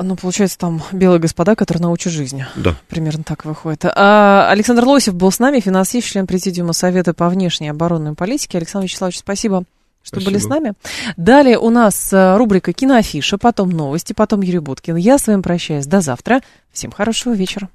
Ну, 0.00 0.16
получается, 0.16 0.58
там 0.58 0.82
белые 0.92 1.20
господа, 1.20 1.54
которые 1.54 1.82
научат 1.82 2.12
жизни. 2.12 2.46
Да. 2.56 2.74
Примерно 2.88 3.22
так 3.22 3.44
выходит. 3.44 3.84
А, 3.84 4.48
Александр 4.50 4.84
Лосев 4.84 5.14
был 5.14 5.30
с 5.30 5.38
нами, 5.38 5.60
финансист, 5.60 6.08
член 6.08 6.26
Президиума 6.26 6.72
Совета 6.72 7.14
по 7.14 7.28
внешней 7.28 7.68
оборонной 7.68 8.14
политике. 8.14 8.58
Александр 8.58 8.86
Вячеславович, 8.86 9.18
спасибо 9.18 9.64
что 10.02 10.20
Спасибо. 10.20 10.32
были 10.32 10.38
с 10.38 10.46
нами. 10.46 10.72
Далее 11.16 11.58
у 11.58 11.70
нас 11.70 12.12
э, 12.12 12.36
рубрика 12.36 12.74
«Киноафиша», 12.74 13.38
потом 13.38 13.70
новости, 13.70 14.12
потом 14.12 14.42
Юрий 14.42 14.58
Буткин. 14.58 14.96
Я 14.96 15.16
с 15.16 15.26
вами 15.26 15.40
прощаюсь. 15.40 15.86
До 15.86 16.02
завтра. 16.02 16.42
Всем 16.72 16.90
хорошего 16.90 17.32
вечера. 17.32 17.70